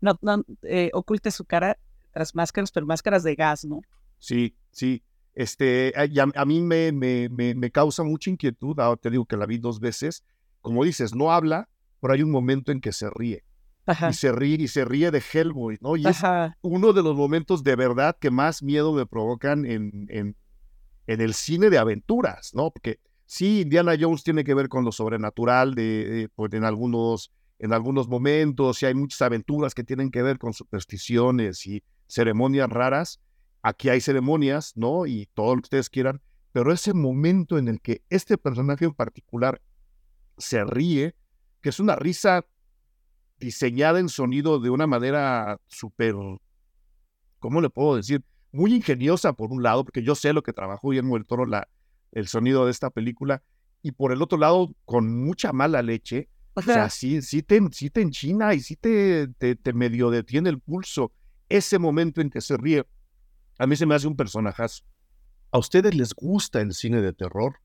[0.00, 1.78] no, no eh, oculte su cara
[2.12, 3.80] tras máscaras, pero máscaras de gas, ¿no?
[4.18, 5.02] Sí, sí.
[5.34, 9.58] Este, a, mí me, me, me, causa mucha inquietud, ahora te digo que la vi
[9.58, 10.24] dos veces.
[10.60, 11.68] Como dices, no habla,
[12.00, 13.44] pero hay un momento en que se ríe
[13.86, 15.96] y se ríe y se ríe de Hellboy, ¿no?
[15.96, 16.22] Y es
[16.62, 20.36] uno de los momentos de verdad que más miedo me provocan en, en,
[21.06, 22.70] en, el cine de aventuras, ¿no?
[22.70, 27.72] Porque sí, Indiana Jones tiene que ver con lo sobrenatural de, pues, en algunos en
[27.72, 33.20] algunos momentos y hay muchas aventuras que tienen que ver con supersticiones y ceremonias raras.
[33.62, 35.06] Aquí hay ceremonias, ¿no?
[35.06, 36.20] Y todo lo que ustedes quieran,
[36.52, 39.60] pero ese momento en el que este personaje en particular
[40.38, 41.14] se ríe,
[41.60, 42.44] que es una risa
[43.38, 46.14] diseñada en sonido de una manera súper,
[47.38, 48.22] ¿cómo le puedo decir?
[48.52, 51.68] Muy ingeniosa por un lado, porque yo sé lo que trabajó Guillermo del Toro, la,
[52.12, 53.42] el sonido de esta película,
[53.82, 57.90] y por el otro lado, con mucha mala leche, o sea, sí, sí, te, sí
[57.90, 61.12] te enchina y sí te, te, te, medio detiene el pulso.
[61.48, 62.86] Ese momento en que se ríe,
[63.58, 64.84] a mí se me hace un personajazo.
[65.50, 67.60] ¿A ustedes les gusta el cine de terror?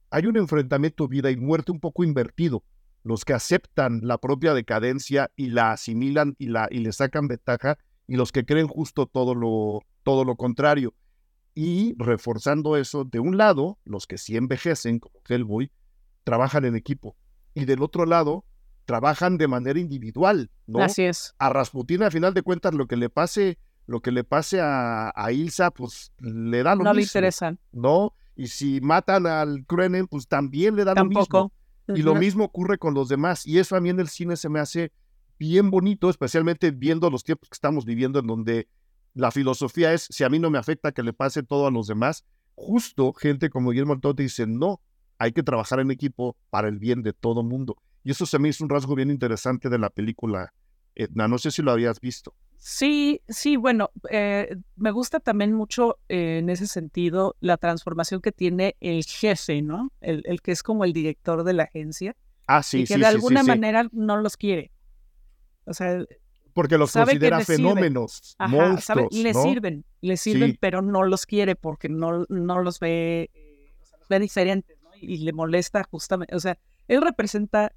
[0.09, 2.63] hay un enfrentamiento vida y muerte un poco invertido.
[3.03, 7.77] Los que aceptan la propia decadencia y la asimilan y, la, y le sacan ventaja,
[8.07, 10.93] y los que creen justo todo lo, todo lo contrario.
[11.53, 15.69] Y reforzando eso, de un lado, los que sí envejecen, como Hellboy,
[16.23, 17.17] trabajan en equipo.
[17.53, 18.45] Y del otro lado,
[18.85, 20.79] trabajan de manera individual, ¿no?
[20.79, 21.33] Así es.
[21.37, 23.57] A Rasputin, a final de cuentas, lo que le pase
[23.91, 26.83] lo que le pase a, Ilsa, pues le da lo mismo.
[26.85, 27.59] No le interesan.
[27.71, 28.15] ¿No?
[28.35, 31.51] Y si matan al Krenen, pues también le da lo mismo.
[31.87, 33.45] Y lo mismo ocurre con los demás.
[33.45, 34.93] Y eso a mí en el cine se me hace
[35.37, 38.67] bien bonito, especialmente viendo los tiempos que estamos viviendo, en donde
[39.13, 41.87] la filosofía es, si a mí no me afecta que le pase todo a los
[41.87, 42.23] demás,
[42.55, 44.79] justo gente como Guillermo Tote dice, no,
[45.17, 47.77] hay que trabajar en equipo para el bien de todo mundo.
[48.03, 50.53] Y eso se me hizo un rasgo bien interesante de la película
[50.95, 51.27] Edna.
[51.27, 52.35] No sé si lo habías visto.
[52.57, 58.31] Sí, sí, bueno, eh, me gusta también mucho eh, en ese sentido la transformación que
[58.31, 59.91] tiene el jefe, ¿no?
[59.99, 62.15] El, el, que es como el director de la agencia.
[62.45, 64.71] Ah, sí, y que de alguna manera no los quiere.
[65.65, 66.05] O sea,
[66.53, 72.25] porque los considera fenómenos, monstruos, le sirven, le sirven, pero no los quiere porque no,
[72.29, 73.31] no los ve,
[73.81, 74.89] o sea, los ve diferentes, ¿no?
[74.99, 77.73] Y le molesta justamente, o sea, él representa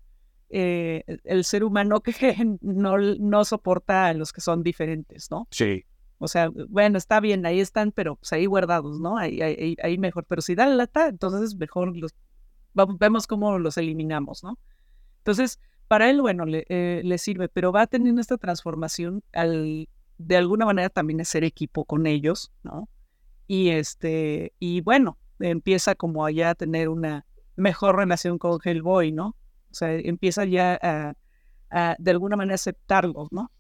[0.57, 2.13] eh, el ser humano que
[2.61, 5.49] no, no soporta a los que son diferentes, ¿no?
[5.51, 5.85] Sí.
[6.19, 9.19] O sea, bueno, está bien, ahí están, pero pues ahí guardados, ¿no?
[9.19, 10.25] Ahí, ahí, ahí mejor.
[10.29, 12.15] Pero si da lata, entonces mejor los
[13.01, 14.57] vemos cómo los eliminamos, ¿no?
[15.19, 19.89] Entonces, para él, bueno, le, eh, le sirve, pero va teniendo esta transformación al,
[20.19, 22.89] de alguna manera también a ser equipo con ellos, ¿no?
[23.49, 27.27] Y este, y bueno, empieza como allá a tener una
[27.57, 29.35] mejor relación con Hellboy, ¿no?
[29.75, 30.79] O sea, empieza ya
[31.69, 33.51] a, de alguna manera aceptarlos, ¿no?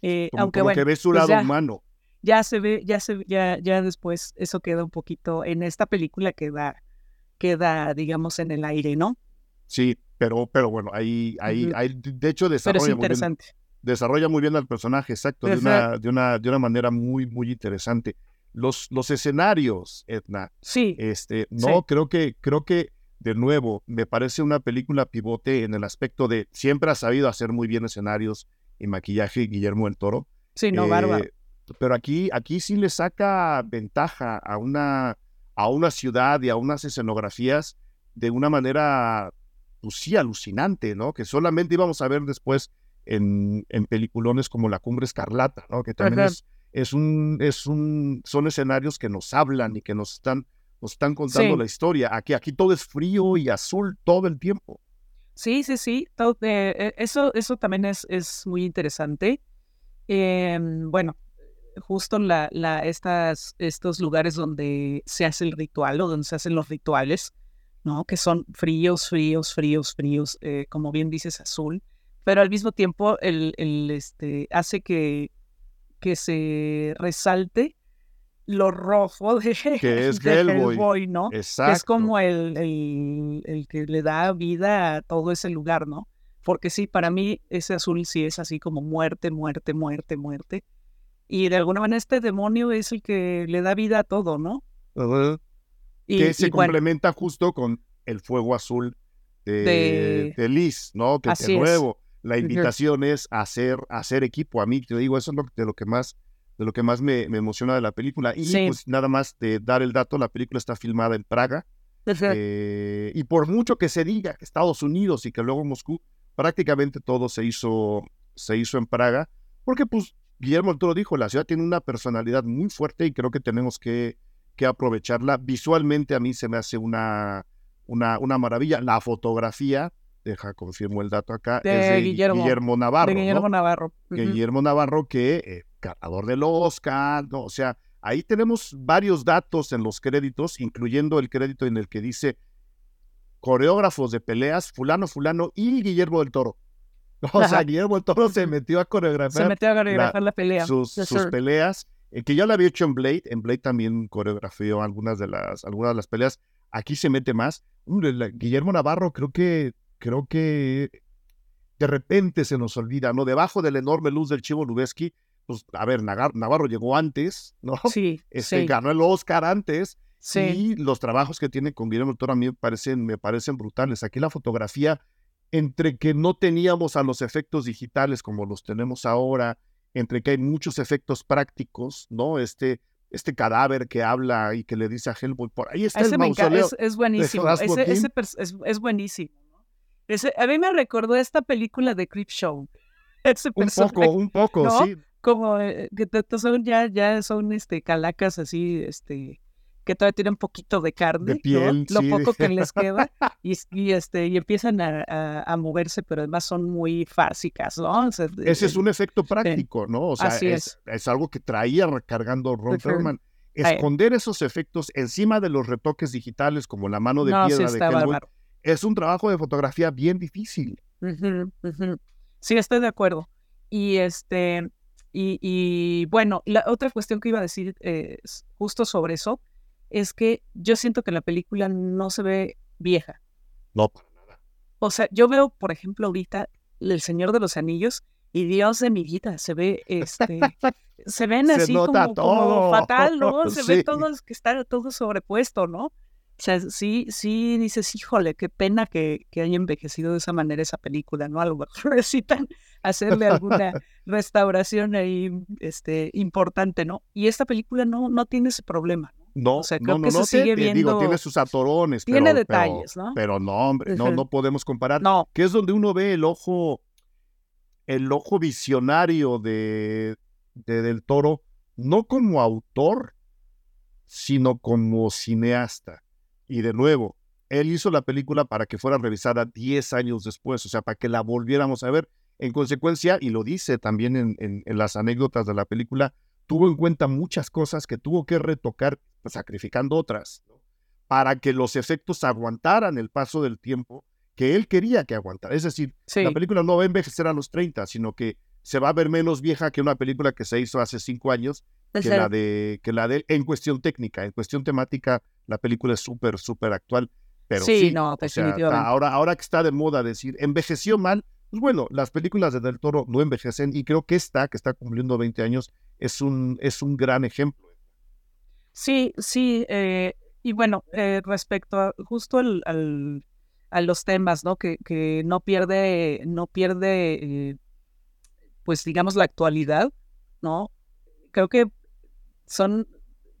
[0.00, 1.82] Eh, aunque bueno, que ve su pues lado humano.
[2.22, 6.32] Ya se ve, ya se, ya, ya después eso queda un poquito en esta película
[6.32, 6.82] queda,
[7.36, 9.18] queda, digamos, en el aire, ¿no?
[9.66, 13.38] Sí, pero, pero bueno, ahí, ahí, de hecho desarrolla muy bien,
[13.82, 17.52] desarrolla muy bien al personaje, exacto, de una, de una, de una manera muy, muy
[17.52, 18.16] interesante.
[18.54, 20.50] Los, los escenarios, Edna.
[20.62, 20.96] Sí.
[20.98, 22.88] Este, no, creo que, creo que
[23.20, 27.52] de nuevo, me parece una película pivote en el aspecto de siempre ha sabido hacer
[27.52, 28.46] muy bien escenarios
[28.78, 30.26] y maquillaje Guillermo del Toro.
[30.54, 31.24] Sí, no, bárbaro.
[31.24, 31.32] Eh,
[31.78, 35.18] pero aquí, aquí sí le saca ventaja a una,
[35.54, 37.76] a una ciudad y a unas escenografías
[38.14, 39.32] de una manera,
[39.80, 41.12] pues sí, alucinante, ¿no?
[41.12, 42.70] Que solamente íbamos a ver después
[43.04, 45.82] en, en peliculones como La Cumbre Escarlata, ¿no?
[45.82, 50.14] Que también es, es, un, es un, son escenarios que nos hablan y que nos
[50.14, 50.46] están
[50.80, 52.14] nos están contando la historia.
[52.14, 54.80] Aquí, aquí todo es frío y azul todo el tiempo.
[55.34, 56.08] Sí, sí, sí.
[56.18, 59.40] Eh, eh, eso, eso también es, es muy interesante.
[60.08, 61.16] Em, bueno,
[61.80, 66.54] justo la, la, estas, estos lugares donde se hace el ritual o donde se hacen
[66.54, 67.32] los rituales,
[67.84, 68.04] ¿no?
[68.04, 71.82] Que son fríos, fríos, fríos, fríos, eh, como bien dices, azul,
[72.24, 75.30] pero al mismo tiempo el, el, este, hace que,
[76.00, 77.76] que se resalte
[78.48, 81.06] lo rojo de, que es Hellboy.
[81.06, 81.28] ¿no?
[81.32, 81.72] Exacto.
[81.72, 86.08] es como el, el, el, que le da vida a todo ese lugar, ¿no?
[86.44, 90.64] Porque sí, para mí ese azul sí es así como muerte, muerte, muerte, muerte.
[91.28, 94.64] Y de alguna manera este demonio es el que le da vida a todo, ¿no?
[96.06, 98.96] y, que se complementa justo con el fuego azul
[99.44, 100.48] de, de...
[100.48, 101.20] Liz, ¿no?
[101.20, 104.62] Que de nuevo, la invitación es hacer, hacer equipo.
[104.62, 106.16] A mí, te digo, eso es lo, de lo que más
[106.58, 108.34] de lo que más me, emociona de la película.
[108.36, 111.64] Y pues nada más de dar el dato, la película está filmada en Praga.
[112.04, 116.00] Eh, y por mucho que se diga que Estados Unidos y que luego Moscú,
[116.34, 118.02] prácticamente todo se hizo,
[118.34, 119.28] se hizo en Praga,
[119.64, 123.40] porque pues Guillermo Toro dijo, la ciudad tiene una personalidad muy fuerte y creo que
[123.40, 124.16] tenemos que,
[124.56, 125.36] que aprovecharla.
[125.36, 127.44] Visualmente a mí se me hace una,
[127.86, 128.80] una, una maravilla.
[128.80, 129.92] La fotografía,
[130.24, 133.12] deja, confirmo el dato acá, es de Guillermo, Navarro.
[133.12, 133.92] De Guillermo Navarro.
[134.10, 135.42] Guillermo Navarro que...
[135.44, 137.42] Eh, ganador del Oscar, ¿no?
[137.42, 142.00] o sea, ahí tenemos varios datos en los créditos, incluyendo el crédito en el que
[142.00, 142.38] dice
[143.40, 146.56] coreógrafos de peleas, fulano, fulano y Guillermo del Toro.
[147.32, 150.66] O sea, Guillermo del Toro se metió a coreografiar, se metió a coreografar la, pelea.
[150.66, 150.94] sus,
[151.30, 155.26] peleas, eh, que ya lo había hecho en Blade, en Blade también coreografió algunas de
[155.26, 157.64] las, algunas de las peleas, aquí se mete más.
[157.86, 160.90] Guillermo Navarro creo que, creo que
[161.78, 163.24] de repente se nos olvida, ¿no?
[163.24, 165.12] Debajo de la enorme luz del Chivo Lubeski,
[165.48, 167.72] pues, a ver, Navarro llegó antes, ¿no?
[167.90, 169.98] Sí, este, Ganó el Oscar antes.
[170.18, 170.40] Sí.
[170.40, 173.56] Y los trabajos que tiene con Guillermo del Toro a mí me parecen, me parecen
[173.56, 174.02] brutales.
[174.02, 175.00] Aquí la fotografía,
[175.50, 179.58] entre que no teníamos a los efectos digitales como los tenemos ahora,
[179.94, 182.38] entre que hay muchos efectos prácticos, ¿no?
[182.38, 186.18] Este, este cadáver que habla y que le dice a Hellboy, por ahí está el
[186.18, 186.66] mausoleo.
[186.66, 189.30] Es, es, buenísimo, ese, ese es, es, buenísimo.
[190.08, 192.68] Ese, a mí me recordó esta película de Creep Show.
[193.54, 194.94] un poco, un poco, sí
[195.28, 196.08] como eh, que
[196.38, 199.40] son ya, ya son este calacas así, este,
[199.84, 203.10] que todavía tienen un poquito de carne, de piel, lo poco que les queda,
[203.42, 208.08] y, este, y empiezan a, moverse, pero además son muy fásicas, ¿no?
[208.08, 210.08] Ese es un efecto práctico, ¿no?
[210.08, 211.08] O sea, es, es.
[211.08, 213.20] algo que traía recargando Ron Perlman.
[213.54, 218.18] Esconder esos efectos encima de los retoques digitales, como la mano de piedra de Hellboy,
[218.62, 220.80] es un trabajo de fotografía bien difícil.
[222.40, 223.28] Sí, estoy de acuerdo.
[223.68, 224.70] Y este,
[225.12, 228.18] y, bueno, la otra cuestión que iba a decir eh,
[228.56, 229.40] justo sobre eso
[229.90, 233.20] es que yo siento que la película no se ve vieja.
[233.74, 234.40] No, para nada.
[234.78, 236.48] O sea, yo veo, por ejemplo, ahorita
[236.80, 240.40] El Señor de los Anillos y Dios de mi vida, se ve, este,
[241.06, 243.48] se ven así como, fatal, ¿no?
[243.50, 245.86] Se ve todo, que está todo sobrepuesto, ¿no?
[245.86, 250.62] O sea, sí, sí dices, híjole, qué pena que, que haya envejecido de esa manera
[250.62, 251.40] esa película, ¿no?
[251.40, 252.46] A lo mejor necesitan
[252.88, 253.72] hacerle alguna
[254.06, 255.30] restauración ahí
[255.60, 257.02] este, importante, ¿no?
[257.14, 259.12] Y esta película no, no tiene ese problema.
[259.34, 260.74] No, o sea, creo no, que no, se sigue viendo...
[260.74, 262.04] digo, tiene sus atorones.
[262.04, 263.12] Tiene detalles, ¿no?
[263.14, 265.00] Pero no, hombre, no, no podemos comparar.
[265.00, 265.28] No.
[265.32, 266.80] Que es donde uno ve el ojo,
[267.86, 270.16] el ojo visionario de,
[270.54, 271.42] de Del Toro,
[271.76, 273.14] no como autor,
[274.06, 276.02] sino como cineasta.
[276.48, 277.16] Y de nuevo,
[277.48, 281.08] él hizo la película para que fuera revisada 10 años después, o sea, para que
[281.08, 282.08] la volviéramos a ver.
[282.38, 286.14] En consecuencia, y lo dice también en, las anécdotas de la película,
[286.46, 290.42] tuvo en cuenta muchas cosas que tuvo que retocar, pues, sacrificando otras,
[291.08, 295.54] para que los efectos aguantaran el paso del tiempo que él quería que aguantara.
[295.54, 298.90] Es decir, la película no va a envejecer a los 30, sino que se va
[298.90, 302.28] a ver menos vieja que una película que se hizo hace cinco años que la
[302.28, 306.72] de que la de en cuestión técnica, en cuestión temática, la película es súper, súper
[306.72, 307.10] actual.
[307.46, 308.86] Pero sí, no, definitivamente.
[308.86, 312.78] ahora, ahora que está de moda decir, envejeció mal, pues bueno, las películas de Del
[312.78, 316.82] Toro no envejecen y creo que esta, que está cumpliendo 20 años, es un, es
[316.82, 317.68] un gran ejemplo.
[318.72, 323.24] Sí, sí, eh, y bueno, eh, respecto a, justo al,
[323.70, 324.56] a los temas, ¿no?
[324.56, 327.56] Que, que no pierde, no pierde, eh,
[328.62, 329.90] pues digamos, la actualidad,
[330.42, 330.70] ¿no?
[331.32, 331.66] Creo que
[332.46, 332.86] son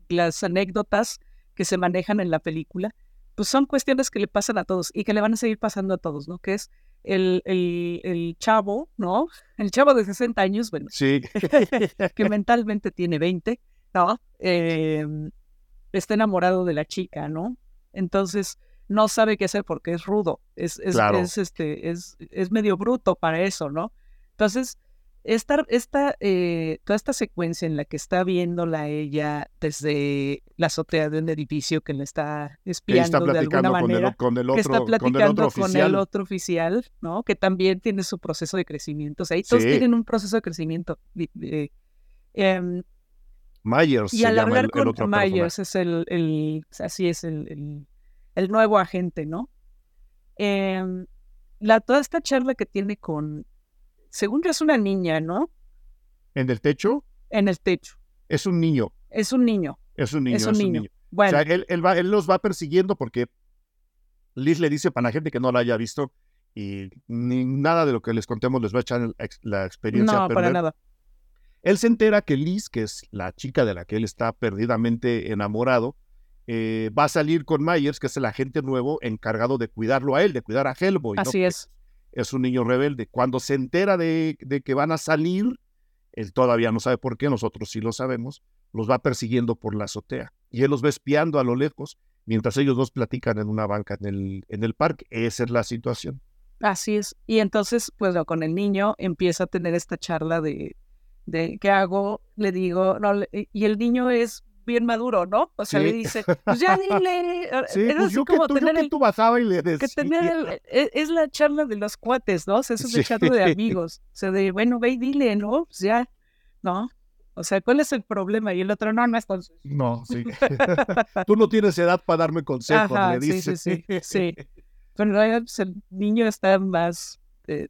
[0.08, 1.20] las anécdotas
[1.54, 2.94] que se manejan en la película,
[3.34, 5.94] pues son cuestiones que le pasan a todos y que le van a seguir pasando
[5.94, 6.38] a todos, ¿no?
[6.38, 6.70] Que es
[7.04, 9.28] el, el, chavo, ¿no?
[9.56, 11.20] El chavo de 60 años, bueno, sí.
[12.14, 13.60] que mentalmente tiene 20,
[13.94, 14.20] ¿no?
[14.38, 15.30] Em,
[15.92, 17.56] está enamorado de la chica, ¿no?
[17.92, 22.76] Entonces no sabe qué hacer porque es rudo, es, es, es, este, es, es medio
[22.76, 23.92] bruto para eso, ¿no?
[24.30, 24.78] Entonces,
[25.24, 31.10] esta, esta, eh, toda esta secuencia en la que está viéndola ella desde la azotea
[31.10, 34.84] de un edificio que le está espiando de alguna manera, con el, otro, que está
[34.84, 37.24] platicando con el, otro oficial, ¿no?
[37.24, 39.24] Que también tiene su proceso de crecimiento.
[39.24, 40.98] O sea, ahí todos tienen un proceso de crecimiento.
[42.34, 42.82] Em,
[43.64, 44.14] Myers.
[44.14, 47.86] Y alargar con Myers es el, el, así es el,
[48.34, 49.50] el, nuevo agente, ¿no?
[50.36, 51.06] Em,
[51.58, 53.44] la, toda esta charla que tiene con,
[54.10, 55.50] según yo es una niña, ¿no?
[56.34, 57.04] ¿En el techo?
[57.30, 57.96] En el techo.
[58.28, 58.92] Es un niño.
[59.10, 59.78] Es un niño.
[59.94, 60.36] Es un niño.
[60.36, 60.82] Es un, niño.
[61.10, 61.38] Bueno.
[61.38, 63.26] O sea, él, él, va, él los va persiguiendo porque
[64.34, 66.12] Liz le dice para la gente que no la haya visto
[66.54, 70.20] y ni nada de lo que les contemos les va a echar la experiencia.
[70.20, 70.74] No, para nada.
[71.62, 75.32] Él se entera que Liz, que es la chica de la que él está perdidamente
[75.32, 75.96] enamorado,
[76.46, 80.22] eh, va a salir con Myers, que es el agente nuevo encargado de cuidarlo a
[80.22, 81.18] él, de cuidar a Hellboy.
[81.18, 81.68] Así es.
[82.12, 83.06] Es un niño rebelde.
[83.06, 85.58] Cuando se entera de, de, que van a salir,
[86.12, 88.42] él todavía no sabe por qué, nosotros sí lo sabemos,
[88.72, 90.32] los va persiguiendo por la azotea.
[90.50, 93.96] Y él los va espiando a lo lejos mientras ellos dos platican en una banca
[94.00, 95.06] en el, en el parque.
[95.10, 96.20] Esa es la situación.
[96.60, 97.16] Así es.
[97.26, 100.76] Y entonces, pues con el niño empieza a tener esta charla de,
[101.26, 102.20] de ¿qué hago?
[102.36, 105.50] Le digo, no, y el niño es bien maduro, ¿no?
[105.56, 107.50] O sea, le dice, pues ya dile.
[107.68, 109.78] Sí, pues yo, que tú, yo que tú y le decía.
[109.78, 112.56] Que tener e, es, la charla de los cuates, ¿no?
[112.56, 114.00] O sea, eso es la charla de amigos.
[114.06, 115.64] O sea, de, bueno, ve y dile, ¿no?
[115.64, 116.08] Pues ya,
[116.62, 116.88] ¿no?
[117.34, 118.52] O sea, ¿cuál es el problema?
[118.52, 119.26] Y el otro, no, no es
[119.62, 120.24] No, sí.
[121.26, 123.56] Tú no tienes edad para darme consejos, le dice.
[123.56, 124.34] Sí, sí, sí.
[124.94, 127.68] Pero realidad pues, el niño está más, eh,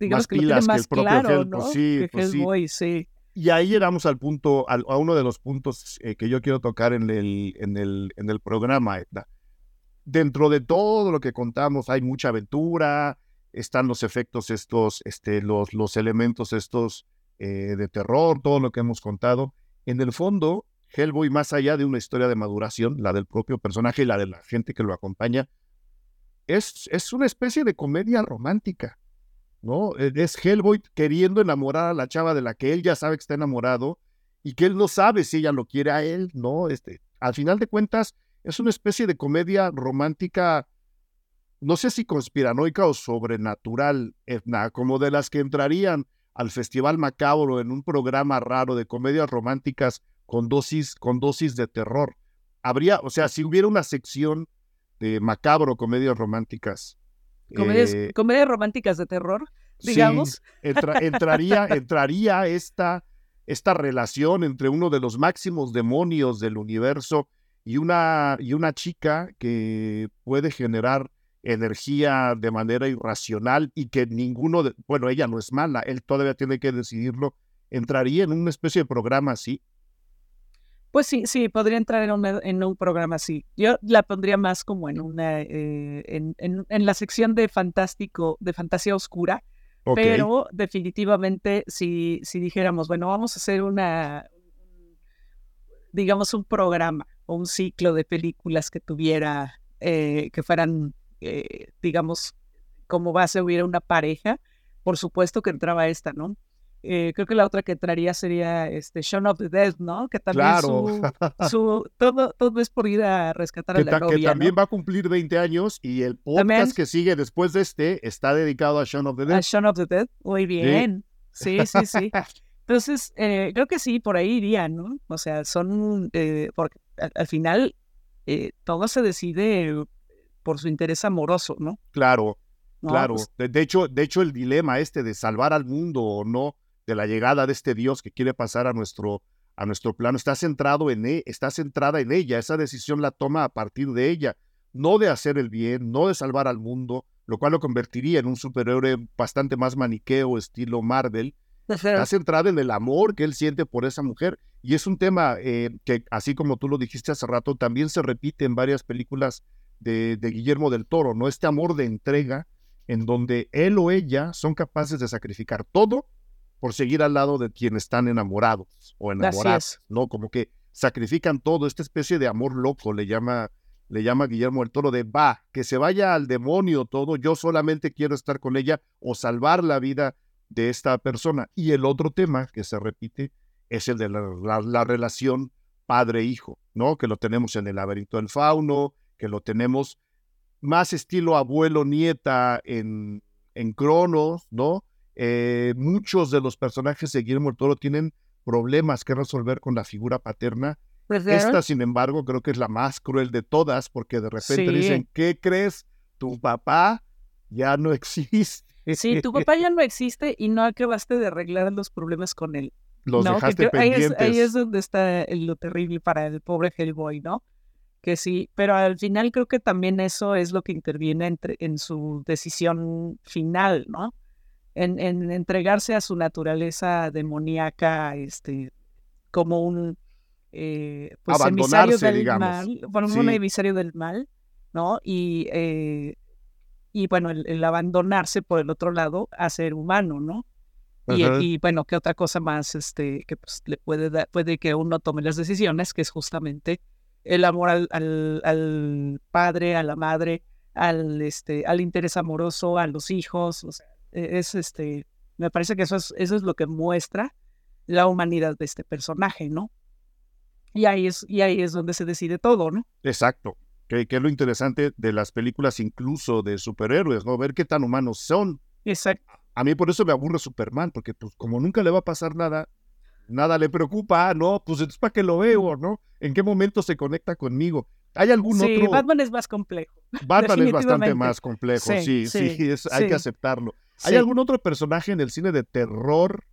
[0.00, 1.58] digamos que lo tiene más claro, ¿no?
[1.58, 3.08] Pues sí, que pues sí.
[3.38, 6.94] Y ahí llegamos al punto, a uno de los puntos eh, que yo quiero tocar
[6.94, 9.28] en el, en el, en el programa, Edna.
[10.06, 13.18] Dentro de todo lo que contamos hay mucha aventura,
[13.52, 17.04] están los efectos estos, este, los, los elementos estos
[17.38, 19.52] eh, de terror, todo lo que hemos contado.
[19.84, 24.00] En el fondo, Hellboy, más allá de una historia de maduración, la del propio personaje
[24.00, 25.46] y la de la gente que lo acompaña,
[26.46, 28.98] es, es una especie de comedia romántica,
[29.66, 29.90] ¿no?
[29.98, 33.22] E, es Hellboy queriendo enamorar a la chava de la que él ya sabe que
[33.22, 33.98] está enamorado
[34.42, 36.68] y que él no sabe si ella lo quiere a él, ¿no?
[36.68, 38.14] Este, al final de cuentas,
[38.44, 40.68] es una especie de comedia romántica,
[41.60, 47.60] no sé si conspiranoica o sobrenatural, Edna, como de las que entrarían al Festival Macabro
[47.60, 52.16] en un programa raro de comedias románticas con dosis, con dosis de terror.
[52.62, 54.48] Habría, o sea, si hubiera una sección
[55.00, 56.98] de macabro comedias románticas.
[57.54, 59.48] Comedias, eh, comedias románticas de terror,
[59.80, 60.42] digamos.
[60.62, 63.04] entraría, entraría esta,
[63.46, 67.28] esta relación entre uno de los máximos demonios del universo
[67.64, 71.10] y una, y una chica que puede generar
[71.42, 76.34] energía de manera irracional y que ninguno, de, bueno, ella no es mala, él todavía
[76.34, 77.34] tiene que decidirlo,
[77.70, 79.60] entraría en una especie de programa así.
[80.90, 83.44] Pues sí, sí, podría entrar en un, en un programa así.
[83.56, 88.52] Yo la pondría más como en una, eh, en, en, la sección de fantástico, de
[88.52, 89.42] fantasía oscura,
[89.94, 94.26] pero definitivamente si, si dijéramos, bueno, vamos a hacer una,
[95.92, 102.34] digamos, un programa o un ciclo de películas que tuviera, eh, que fueran eh, digamos,
[102.86, 104.38] como base hubiera una pareja,
[104.82, 106.36] por supuesto que entraba esta, ¿no?
[106.88, 110.08] Eh, creo que la otra que entraría sería este Shaun of the Dead, ¿no?
[110.08, 110.46] Que también
[111.50, 114.66] su, todo, todo es por ir a rescatar a la novia, Que también va a
[114.66, 119.08] cumplir 20 años y el podcast que sigue después de este está dedicado a Shaun
[119.08, 119.36] of the Dead.
[119.36, 121.04] A Shaun of the Dead, muy bien.
[121.32, 122.10] Sí, sí, sí.
[122.60, 124.98] Entonces, eh, creo que sí, por ahí iría, ¿no?
[125.08, 126.10] O sea, son,
[126.54, 126.78] porque
[127.14, 127.74] al, final
[128.64, 129.86] todo se decide
[130.44, 131.80] por su interés amoroso, ¿no?
[131.90, 132.38] Claro,
[132.80, 133.16] claro.
[133.16, 136.54] Pues de, hecho, de hecho, el dilema este de salvar al mundo o no
[136.86, 139.22] de la llegada de este Dios que quiere pasar a nuestro,
[139.56, 142.38] a nuestro plano está centrado en e, está centrada en ella.
[142.38, 144.36] Esa decisión la toma a partir de ella,
[144.72, 148.26] no de hacer el bien, no de salvar al mundo, lo cual lo convertiría en
[148.26, 151.34] un superhéroe bastante más maniqueo, estilo Marvel.
[151.68, 154.38] Está centrada en el amor que él siente por esa mujer.
[154.62, 158.02] Y es un tema eh, que, así como tú lo dijiste hace rato, también se
[158.02, 159.42] repite en varias películas
[159.80, 161.26] de, Guillermo del Toro, ¿no?
[161.26, 162.46] Este amor de entrega
[162.86, 166.06] en donde él o ella son capaces de sacrificar todo
[166.60, 170.08] por seguir al lado de quienes están enamorados o enamoradas, ¿no?
[170.08, 173.50] Como que sacrifican todo, esta especie de amor loco le llama,
[173.88, 177.92] le llama Guillermo del Toro de va, que se vaya al demonio todo, yo solamente
[177.92, 180.16] quiero estar con ella o salvar la vida
[180.48, 181.48] de esta persona.
[181.54, 183.32] Y el otro tema que se repite
[183.68, 185.50] es el de la, la relación
[185.86, 186.96] padre-hijo, ¿no?
[186.96, 189.98] Que lo tenemos en el laberinto del fauno, que lo tenemos
[190.60, 193.22] más estilo abuelo-nieta en,
[193.54, 194.84] en Cronos, ¿no?
[195.16, 198.12] Eh, muchos de los personajes de Guillermo del Toro tienen
[198.44, 200.78] problemas que resolver con la figura paterna.
[201.06, 204.70] Pues, Esta, sin embargo, creo que es la más cruel de todas, porque de repente
[204.70, 205.86] dicen, ¿qué crees?
[206.18, 207.02] Tu papá
[207.48, 208.66] ya no existe.
[208.94, 212.72] Sí, tu papá ya no existe y no acabaste de arreglar los problemas con él.
[213.04, 214.20] los dejaste pendientes.
[214.20, 217.42] Ahí es, donde está lo terrible para el pobre Hellboy, ¿no?
[218.00, 221.78] Que sí, pero al final creo que también eso es lo que interviene entre, en
[221.78, 224.14] su decisión final, ¿no?
[224.78, 228.72] En, en, entregarse a su naturaleza demoníaca, este,
[229.30, 229.96] como un
[230.52, 234.28] eh, pues emisario del mal, bueno, un emisario del mal,
[234.74, 235.00] ¿no?
[235.02, 236.16] Y, eh,
[236.92, 240.44] y bueno, el, abandonarse por el otro lado a ser humano, ¿no?
[241.08, 244.98] Y, bueno, ¿qué otra cosa más este, que pues, le puede dar, puede que uno
[244.98, 246.80] tome las decisiones, que es justamente
[247.24, 250.42] el amor al, al, padre, a la madre,
[250.74, 255.06] al, este, al interés amoroso, a los hijos, o sea, es este,
[255.36, 257.34] me parece que eso es, eso es lo que muestra
[257.86, 259.70] la humanidad de este personaje, ¿no?
[260.72, 262.86] Y ahí es, y ahí es donde se decide todo, ¿no?
[263.02, 263.56] Exacto.
[263.88, 267.38] Que, que, es lo interesante de las películas incluso de superhéroes, ¿no?
[267.38, 268.60] Ver qué tan humanos son.
[268.84, 269.32] Exacto.
[269.54, 272.34] A mí por eso me aburre Superman, porque pues como nunca le va a pasar
[272.34, 272.68] nada,
[273.28, 276.00] nada le preocupa, no, pues entonces para qué lo veo, ¿no?
[276.20, 277.86] ¿En qué momento se conecta conmigo?
[278.14, 278.90] ¿Hay algún sí, otro?
[278.90, 279.94] Batman es más complejo.
[280.26, 283.74] Batman es bastante más complejo, sí, sí, hay que aceptarlo.
[284.04, 286.44] ¿Hay algún otro personaje en el cine de terror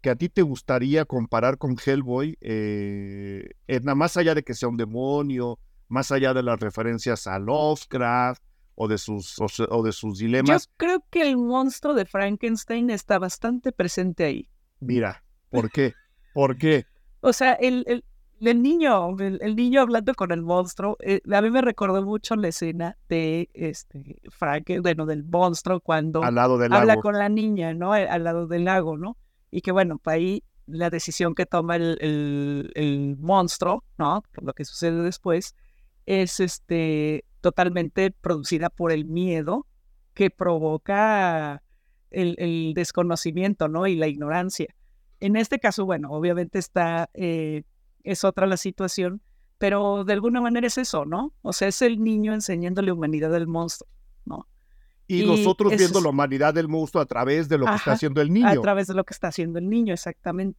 [0.00, 2.36] que a ti te gustaría comparar con Hellboy?
[2.40, 7.38] Eh, nada más allá de que sea un demonio, más allá de las referencias a
[7.38, 8.42] Lovecraft,
[8.82, 10.66] o de sus, o, de sus dilemas.
[10.66, 14.48] Yo creo que el monstruo de Frankenstein está bastante presente ahí.
[14.80, 15.92] Mira, ¿por qué?
[16.32, 16.86] ¿Por qué?
[17.20, 18.04] O sea, el, el,
[18.40, 22.48] el niño, el, niño hablando con el monstruo, eh, a mí me recordó mucho la
[22.48, 27.74] escena de este Frank, bueno, del monstruo cuando Al lado del habla con la niña,
[27.74, 27.94] ¿no?
[27.94, 29.16] Eh, al lado del lago, ¿no?
[29.50, 34.22] Y que bueno, para ahí la decisión que toma el, el, el monstruo, ¿no?
[34.32, 35.54] Por lo que sucede después,
[36.06, 39.66] es este totalmente producida por el miedo
[40.14, 41.62] que provoca
[42.10, 43.86] el, desconocimiento, ¿no?
[43.86, 44.74] Y la ignorancia.
[45.20, 47.62] En este caso, bueno, obviamente está, eh,
[48.04, 49.20] es otra la situación,
[49.58, 51.32] pero de alguna manera es eso, ¿no?
[51.42, 53.88] O sea, es el niño enseñándole humanidad del monstruo,
[54.24, 54.46] ¿no?
[55.06, 58.32] Y, nosotros viendo la humanidad del monstruo a través de lo que está haciendo el
[58.32, 58.46] niño.
[58.46, 60.58] A través de lo que está haciendo el niño, exactamente.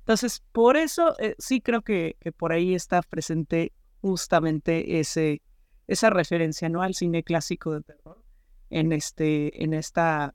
[0.00, 5.42] Entonces, por eso eh, sí creo que, que por ahí está presente justamente ese,
[5.86, 6.82] esa referencia ¿no?
[6.82, 8.24] al cine clásico de terror
[8.70, 10.34] en, este, en, esta,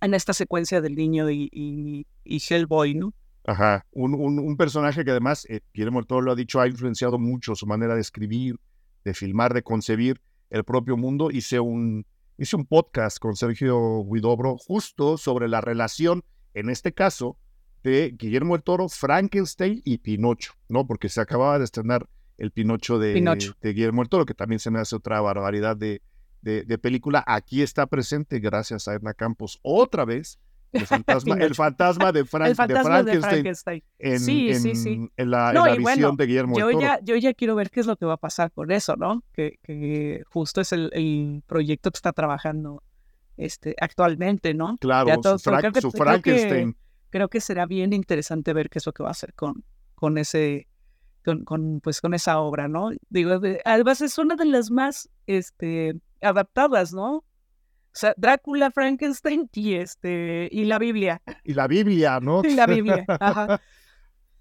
[0.00, 3.12] en esta secuencia del niño y, y, Hellboy, ¿no?
[3.44, 7.54] Ajá, un, un, personaje que además, eh, Guillermo Toro lo ha dicho, ha influenciado mucho
[7.54, 8.56] su manera de escribir,
[9.04, 10.20] de filmar, de concebir
[10.50, 11.30] el propio mundo.
[11.30, 12.04] Hice un,
[12.36, 16.22] hice un podcast con Sergio Guidobro justo sobre la relación,
[16.54, 17.38] en este caso,
[17.82, 20.86] de Guillermo el Toro, Frankenstein y Pinocho, ¿no?
[20.86, 24.70] Porque se acababa de estrenar el Pinocho de, de Guillermo del Toro, que también se
[24.70, 26.02] me hace otra barbaridad de,
[26.42, 27.22] de, película.
[27.26, 30.38] Aquí está presente, gracias a Edna Campos, otra vez,
[30.72, 35.10] el fantasma, el fantasma de, Frankenstein, En, sí, sí, sí.
[35.16, 36.86] En la, visión de Guillermo yo del Toro.
[36.86, 39.22] Ya, yo ya quiero ver qué es lo que va a pasar con eso, ¿no?
[39.32, 42.82] Que, que justo es el, proyecto que está trabajando
[43.36, 44.76] este, actualmente, ¿no?
[44.78, 46.76] Claro, su, Frankenstein.
[47.10, 49.64] Creo que, será bien interesante ver qué es lo que va a hacer con,
[49.94, 50.68] con ese
[51.24, 52.90] con, pues, con esa obra, ¿no?
[53.08, 57.24] Digo, además es una de las más este, adaptadas, ¿no?
[57.92, 61.20] O sea, Drácula, Frankenstein y este y la Biblia.
[61.44, 62.42] Y la Biblia, ¿no?
[62.44, 63.60] Y la Biblia, ajá.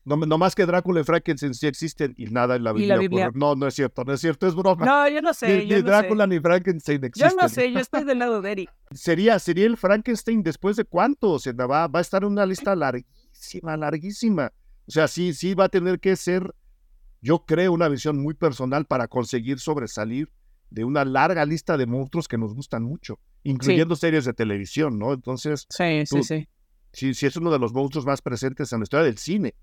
[0.06, 3.30] No, no, más que Drácula y Frankenstein sí existen y nada en la Biblia.
[3.36, 4.84] No, no es cierto, no es cierto, es broma.
[4.84, 5.66] No, yo no sé.
[5.66, 7.30] Ni, Drácula ni Frankenstein existen.
[7.30, 8.72] Yo no sé, yo estoy del lado de Eric.
[8.91, 11.32] Sería, sería el Frankenstein después de cuánto?
[11.32, 14.52] O sea, va, va a estar en una lista larguísima, larguísima.
[14.88, 16.56] O sea, sí, sí va a tener que ser
[17.22, 20.32] yo creo una visión muy personal para conseguir sobresalir
[20.70, 25.13] de una larga lista de monstruos que nos gustan mucho, incluyendo series de televisión, ¿no?
[25.13, 26.47] Entonces, sí, sí, sí.
[26.91, 29.55] Sí, sí, es uno de los monstruos más presentes en la historia del cine.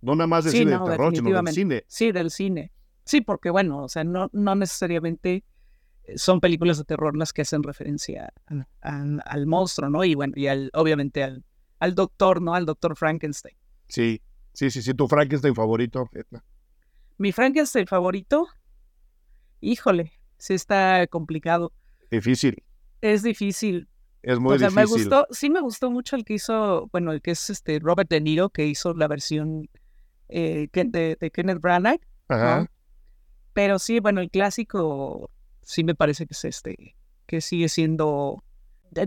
[0.00, 1.84] No nada más del cine de terror, sino del cine.
[1.86, 2.72] Sí, del cine.
[3.04, 5.44] Sí, porque bueno, o sea, no, no necesariamente
[6.04, 8.32] eh, son películas de terror las que hacen referencia
[8.80, 10.04] al, monstruo, ¿no?
[10.04, 11.44] Y bueno, y al, obviamente al,
[11.78, 12.54] al doctor, ¿no?
[12.54, 13.56] Al doctor Frankenstein.
[13.88, 14.20] Sí,
[14.52, 16.08] sí, sí, sí, tu Frankenstein favorito.
[17.16, 18.46] Mi Frankenstein favorito,
[19.60, 21.72] híjole, sí está complicado.
[22.10, 22.62] Difícil.
[23.00, 23.88] Es difícil.
[24.22, 24.74] Es muy difícil.
[24.74, 28.10] Me gustó, sí me gustó mucho el que hizo, bueno, el que es este Robert
[28.10, 29.68] De Niro, que hizo la versión
[30.28, 32.00] eh, de, Kenneth Branagh.
[32.28, 32.70] Ajá.
[33.52, 35.30] Pero sí, bueno, el clásico
[35.62, 36.96] sí me parece que es este,
[37.26, 38.44] que sigue siendo.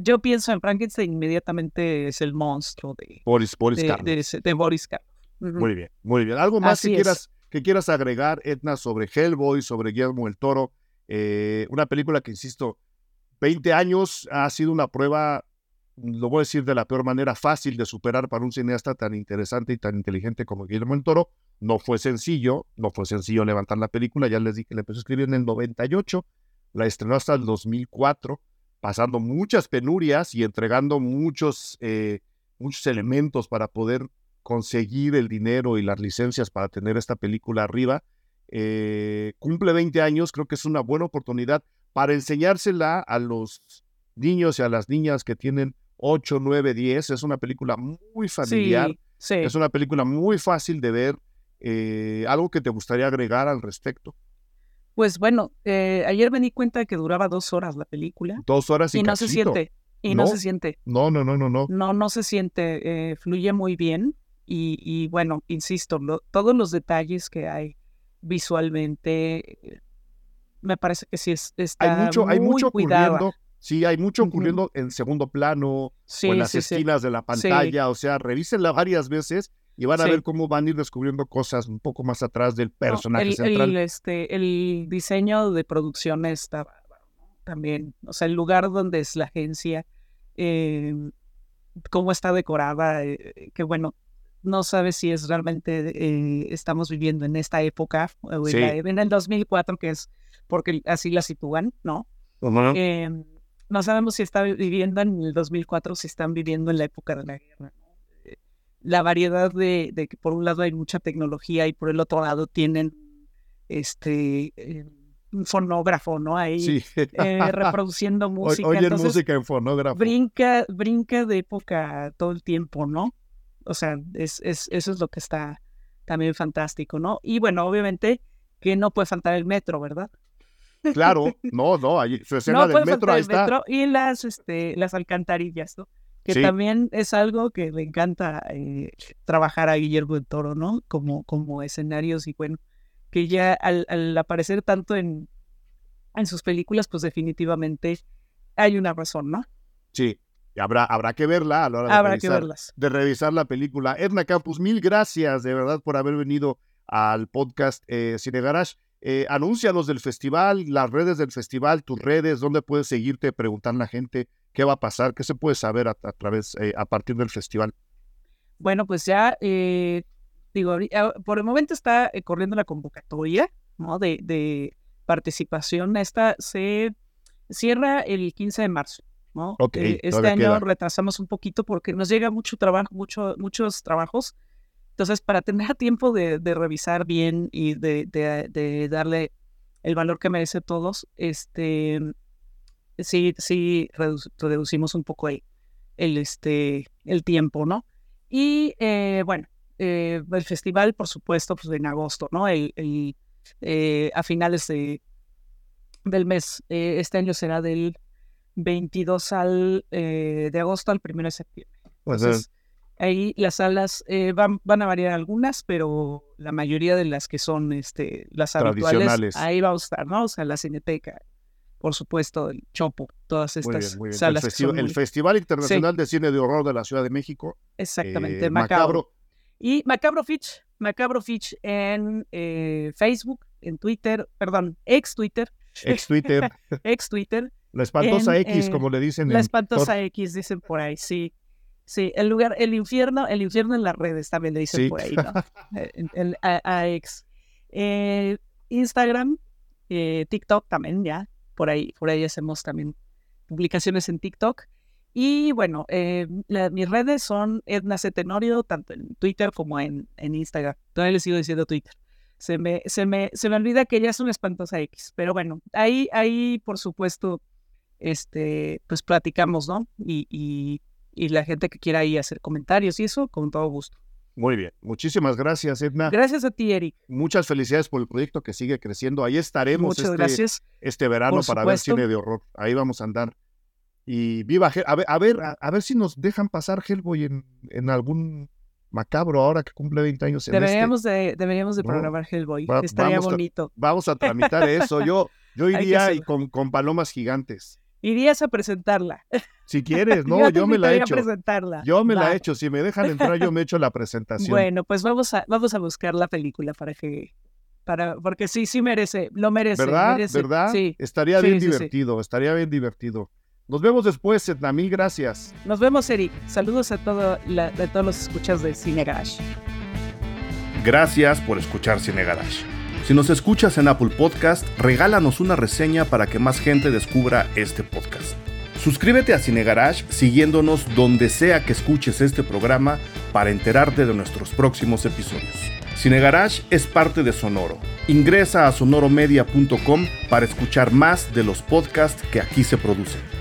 [0.01, 5.07] Yo pienso en Frankenstein inmediatamente es el monstruo de Boris, Boris de, de, Boris Karloff.
[5.39, 6.37] Muy bien, muy bien.
[6.37, 10.71] ¿Algo más que quieras ¿Qué quieras agregar, Edna, sobre Hellboy, sobre Guillermo el Toro?
[11.09, 12.77] Eh, una película que, insisto,
[13.41, 15.43] 20 años ha sido una prueba
[16.03, 19.13] lo voy a decir de la peor manera, fácil de superar para un cineasta tan
[19.13, 21.29] interesante y tan inteligente como Guillermo del Toro.
[21.59, 25.01] No fue sencillo, no fue sencillo levantar la película, ya les dije, la empezó a
[25.01, 26.25] escribir en el 98,
[26.73, 28.39] la estrenó hasta el 2004,
[28.79, 32.21] pasando muchas penurias y entregando muchos, eh,
[32.57, 34.07] muchos elementos para poder
[34.41, 38.03] conseguir el dinero y las licencias para tener esta película arriba.
[38.47, 41.63] Eh, cumple 20 años, creo que es una buena oportunidad
[41.93, 43.83] para enseñársela a los
[44.15, 47.09] niños y a las niñas que tienen 8, 9, 10.
[47.09, 48.95] Es una película muy familiar.
[49.29, 51.15] Es una película muy fácil de ver.
[51.59, 54.15] Eh, ¿Algo que te gustaría agregar al respecto?
[54.95, 58.41] Pues bueno, eh, ayer me di cuenta que duraba dos horas la película.
[58.45, 59.71] Dos horas y, y no se siente.
[60.01, 60.79] Y no, se siente.
[60.85, 61.67] No, no, no, no, no.
[61.69, 63.11] No, no se siente.
[63.11, 64.15] Eh, fluye muy bien.
[64.53, 65.97] Y, bueno, insisto,
[66.29, 67.77] todos los detalles que hay
[68.19, 69.81] visualmente,
[70.61, 73.33] me parece que sí es, está hay mucho, muy hay mucho cuidado.
[73.59, 75.93] Sí, hay mucho ocurriendo en segundo plano o
[76.23, 77.89] en las esquinas de la pantalla.
[77.89, 81.67] O sea, revísenla varias veces y van a ver cómo van a ir descubriendo cosas
[81.67, 83.69] un poco más atrás del personaje el, central.
[83.69, 86.65] El, este, el diseño de producción está
[87.43, 87.93] también.
[88.05, 89.85] O sea, el lugar donde es la agencia,
[90.35, 90.95] eh,
[91.89, 93.93] cómo está decorada, eh, que bueno,
[94.43, 99.77] no sabes si es realmente eh, estamos viviendo en esta época o en, el 2004,
[99.77, 100.09] que es
[100.47, 102.07] porque así la sitúan, ¿no?
[103.71, 107.15] no sabemos si está viviendo en el 2004 o si están viviendo en la época
[107.15, 107.73] de la guerra.
[108.25, 108.35] Eh,
[108.81, 112.47] la variedad de, que por un lado hay mucha tecnología y por el otro lado
[112.47, 112.93] tienen
[113.69, 114.85] este eh,
[115.31, 116.37] un fonógrafo, ¿no?
[116.37, 117.07] Ahí eh,
[117.51, 118.67] reproduciendo música.
[118.67, 119.95] Oye, música en fonógrafo.
[119.95, 123.15] Brinca, brinca de época todo el tiempo, ¿no?
[123.65, 125.61] O sea, es, es, eso es lo que está
[126.05, 127.19] también fantástico, ¿no?
[127.23, 128.21] Y bueno, obviamente
[128.59, 130.09] que no puede faltar el metro, ¿verdad?
[130.93, 133.41] Claro, no, no, ahí, su escena del metro ahí está.
[133.41, 135.87] Metro y las, este, las alcantarillas, ¿no?
[136.23, 138.91] Que también es algo que le encanta eh,
[139.25, 140.83] trabajar a Guillermo del Toro, ¿no?
[140.87, 142.57] Como, como escenarios y bueno,
[143.09, 145.27] que ya al, aparecer tanto en,
[146.15, 147.97] en sus películas, pues definitivamente
[148.55, 149.41] hay una razón, ¿no?
[149.93, 150.19] Sí,
[150.55, 152.73] y habrá, habrá que verla a la hora de, habrá revisar, que verlas.
[152.75, 153.95] de revisar la película.
[153.97, 158.75] Edna Campus, mil gracias de verdad por haber venido al podcast eh, Cine Garage.
[159.03, 159.25] Eh,
[159.87, 164.27] del festival, las redes del festival, tus redes, dónde puedes seguirte, preguntar a la gente
[164.53, 167.73] qué va a pasar, qué se puede saber a, través, eh, a partir del festival.
[168.59, 170.03] Bueno, pues ya, eh,
[170.53, 173.49] digo, ah, por el momento está corriendo la convocatoria
[173.79, 173.97] ¿no?
[173.97, 175.97] de, de, participación.
[175.97, 176.93] Esta se
[177.49, 179.03] cierra el 15 de marzo.
[179.33, 179.55] ¿No?
[179.73, 184.35] este año retrasamos un poquito porque nos llega mucho trabajo, mucho, muchos trabajos
[184.91, 189.31] entonces, para tener tiempo de, revisar bien y de, darle
[189.81, 191.99] el valor que merece a todos, este,
[192.99, 193.89] sí, sí
[194.37, 195.43] reducimos un poco el,
[195.97, 197.83] el, este, el tiempo, ¿no?
[198.29, 199.47] Y eh, bueno,
[199.79, 202.47] eh, el festival, por supuesto, pues en agosto, ¿no?
[202.47, 203.15] El,
[203.61, 205.01] eh, a finales de,
[206.05, 206.63] del mes.
[206.69, 207.97] este año será del
[208.55, 211.79] 22 al, de agosto al 1 de septiembre.
[212.03, 212.49] Pues
[213.01, 217.39] Ahí las salas eh, van, van a variar algunas, pero la mayoría de las que
[217.39, 220.25] son este, las habituales, ahí va a estar, ¿no?
[220.25, 221.19] O sea, la Cineteca,
[221.79, 224.43] por supuesto, el Chopo, todas estas salas.
[224.61, 227.57] El, Festival Internacional de Cine de Horror de la Ciudad de México.
[227.75, 229.11] Exactamente, eh, Macabro.
[229.57, 235.51] Y Macabro Fitch, Macabro Fitch en eh, Facebook, en Twitter, perdón, ex Twitter.
[235.85, 236.51] Ex Twitter.
[236.83, 237.51] ex Twitter.
[237.73, 239.29] La espantosa X, como le dicen.
[239.29, 241.33] La espantosa X, dicen por ahí, sí.
[241.85, 245.13] Sí, el lugar, el infierno, el infierno en las redes también le dicen por ahí,
[245.15, 245.33] ¿no?
[246.13, 247.25] el, AX.
[247.69, 248.37] Eh,
[248.69, 249.37] Instagram,
[249.89, 251.27] eh, TikTok también, ya.
[251.55, 252.95] Por ahí, por ahí hacemos también
[253.47, 254.63] publicaciones en TikTok.
[255.13, 256.27] Y bueno, eh,
[256.71, 258.11] mis redes son Edna C.
[258.11, 260.75] Tenorio, tanto en Twitter como en, en Instagram.
[260.93, 261.93] Todavía les sigo diciendo Twitter.
[262.37, 265.11] Se me, se, me, se me olvida que ya es una espantosa X.
[265.15, 267.41] Pero bueno, ahí, ahí por supuesto,
[268.01, 269.87] este, pues platicamos, ¿no?
[269.97, 270.81] y
[271.13, 273.97] y la gente que quiera ahí hacer comentarios y eso, con todo gusto.
[274.35, 276.09] Muy bien, muchísimas gracias, Edna.
[276.09, 276.95] Gracias a ti, Eric.
[277.07, 279.25] Muchas felicidades por el proyecto que sigue creciendo.
[279.25, 280.63] Ahí estaremos este, gracias.
[280.79, 282.41] este verano para ver cine de horror.
[282.55, 283.35] Ahí vamos a andar.
[284.05, 287.89] Y viva, a ver, a ver, a, ver si nos dejan pasar Hellboy en, en
[287.89, 288.49] algún
[288.89, 290.47] macabro ahora que cumple 20 años.
[290.47, 290.65] En este.
[290.65, 292.67] deberíamos, de, deberíamos de programar Hellboy.
[292.83, 293.71] Estaría bonito.
[293.75, 295.05] vamos a tramitar eso.
[295.05, 297.81] Yo, yo iría y con, con palomas gigantes.
[298.01, 299.25] Irías a presentarla.
[299.65, 301.15] Si quieres, no, yo, me la he hecho.
[301.15, 301.83] Presentarla.
[301.85, 302.55] Yo me la he hecho.
[302.55, 304.49] Si me dejan entrar, yo me he hecho la presentación.
[304.49, 307.33] Bueno, pues vamos a, vamos a buscar la película para que,
[307.83, 309.85] para, porque sí, sí merece, lo merece.
[309.85, 310.13] ¿Verdad?
[310.13, 310.37] Merece.
[310.37, 310.71] ¿Verdad?
[310.71, 310.95] Sí.
[310.97, 313.29] Estaría bien divertido, estaría bien divertido.
[313.67, 314.73] Nos vemos después, Edna.
[314.73, 315.53] Mil gracias.
[315.65, 316.31] Nos vemos, Eric.
[316.47, 319.41] Saludos a, todo a todos los escuchas de Cine Garage.
[320.83, 322.65] Gracias por escuchar Cine Garage.
[323.05, 327.83] Si nos escuchas en Apple Podcast, regálanos una reseña para que más gente descubra este
[327.83, 328.35] podcast.
[328.81, 332.99] Suscríbete a Cine Garage siguiéndonos donde sea que escuches este programa
[333.31, 335.55] para enterarte de nuestros próximos episodios.
[335.95, 337.77] Cine Garage es parte de Sonoro.
[338.07, 343.40] Ingresa a sonoromedia.com para escuchar más de los podcasts que aquí se producen.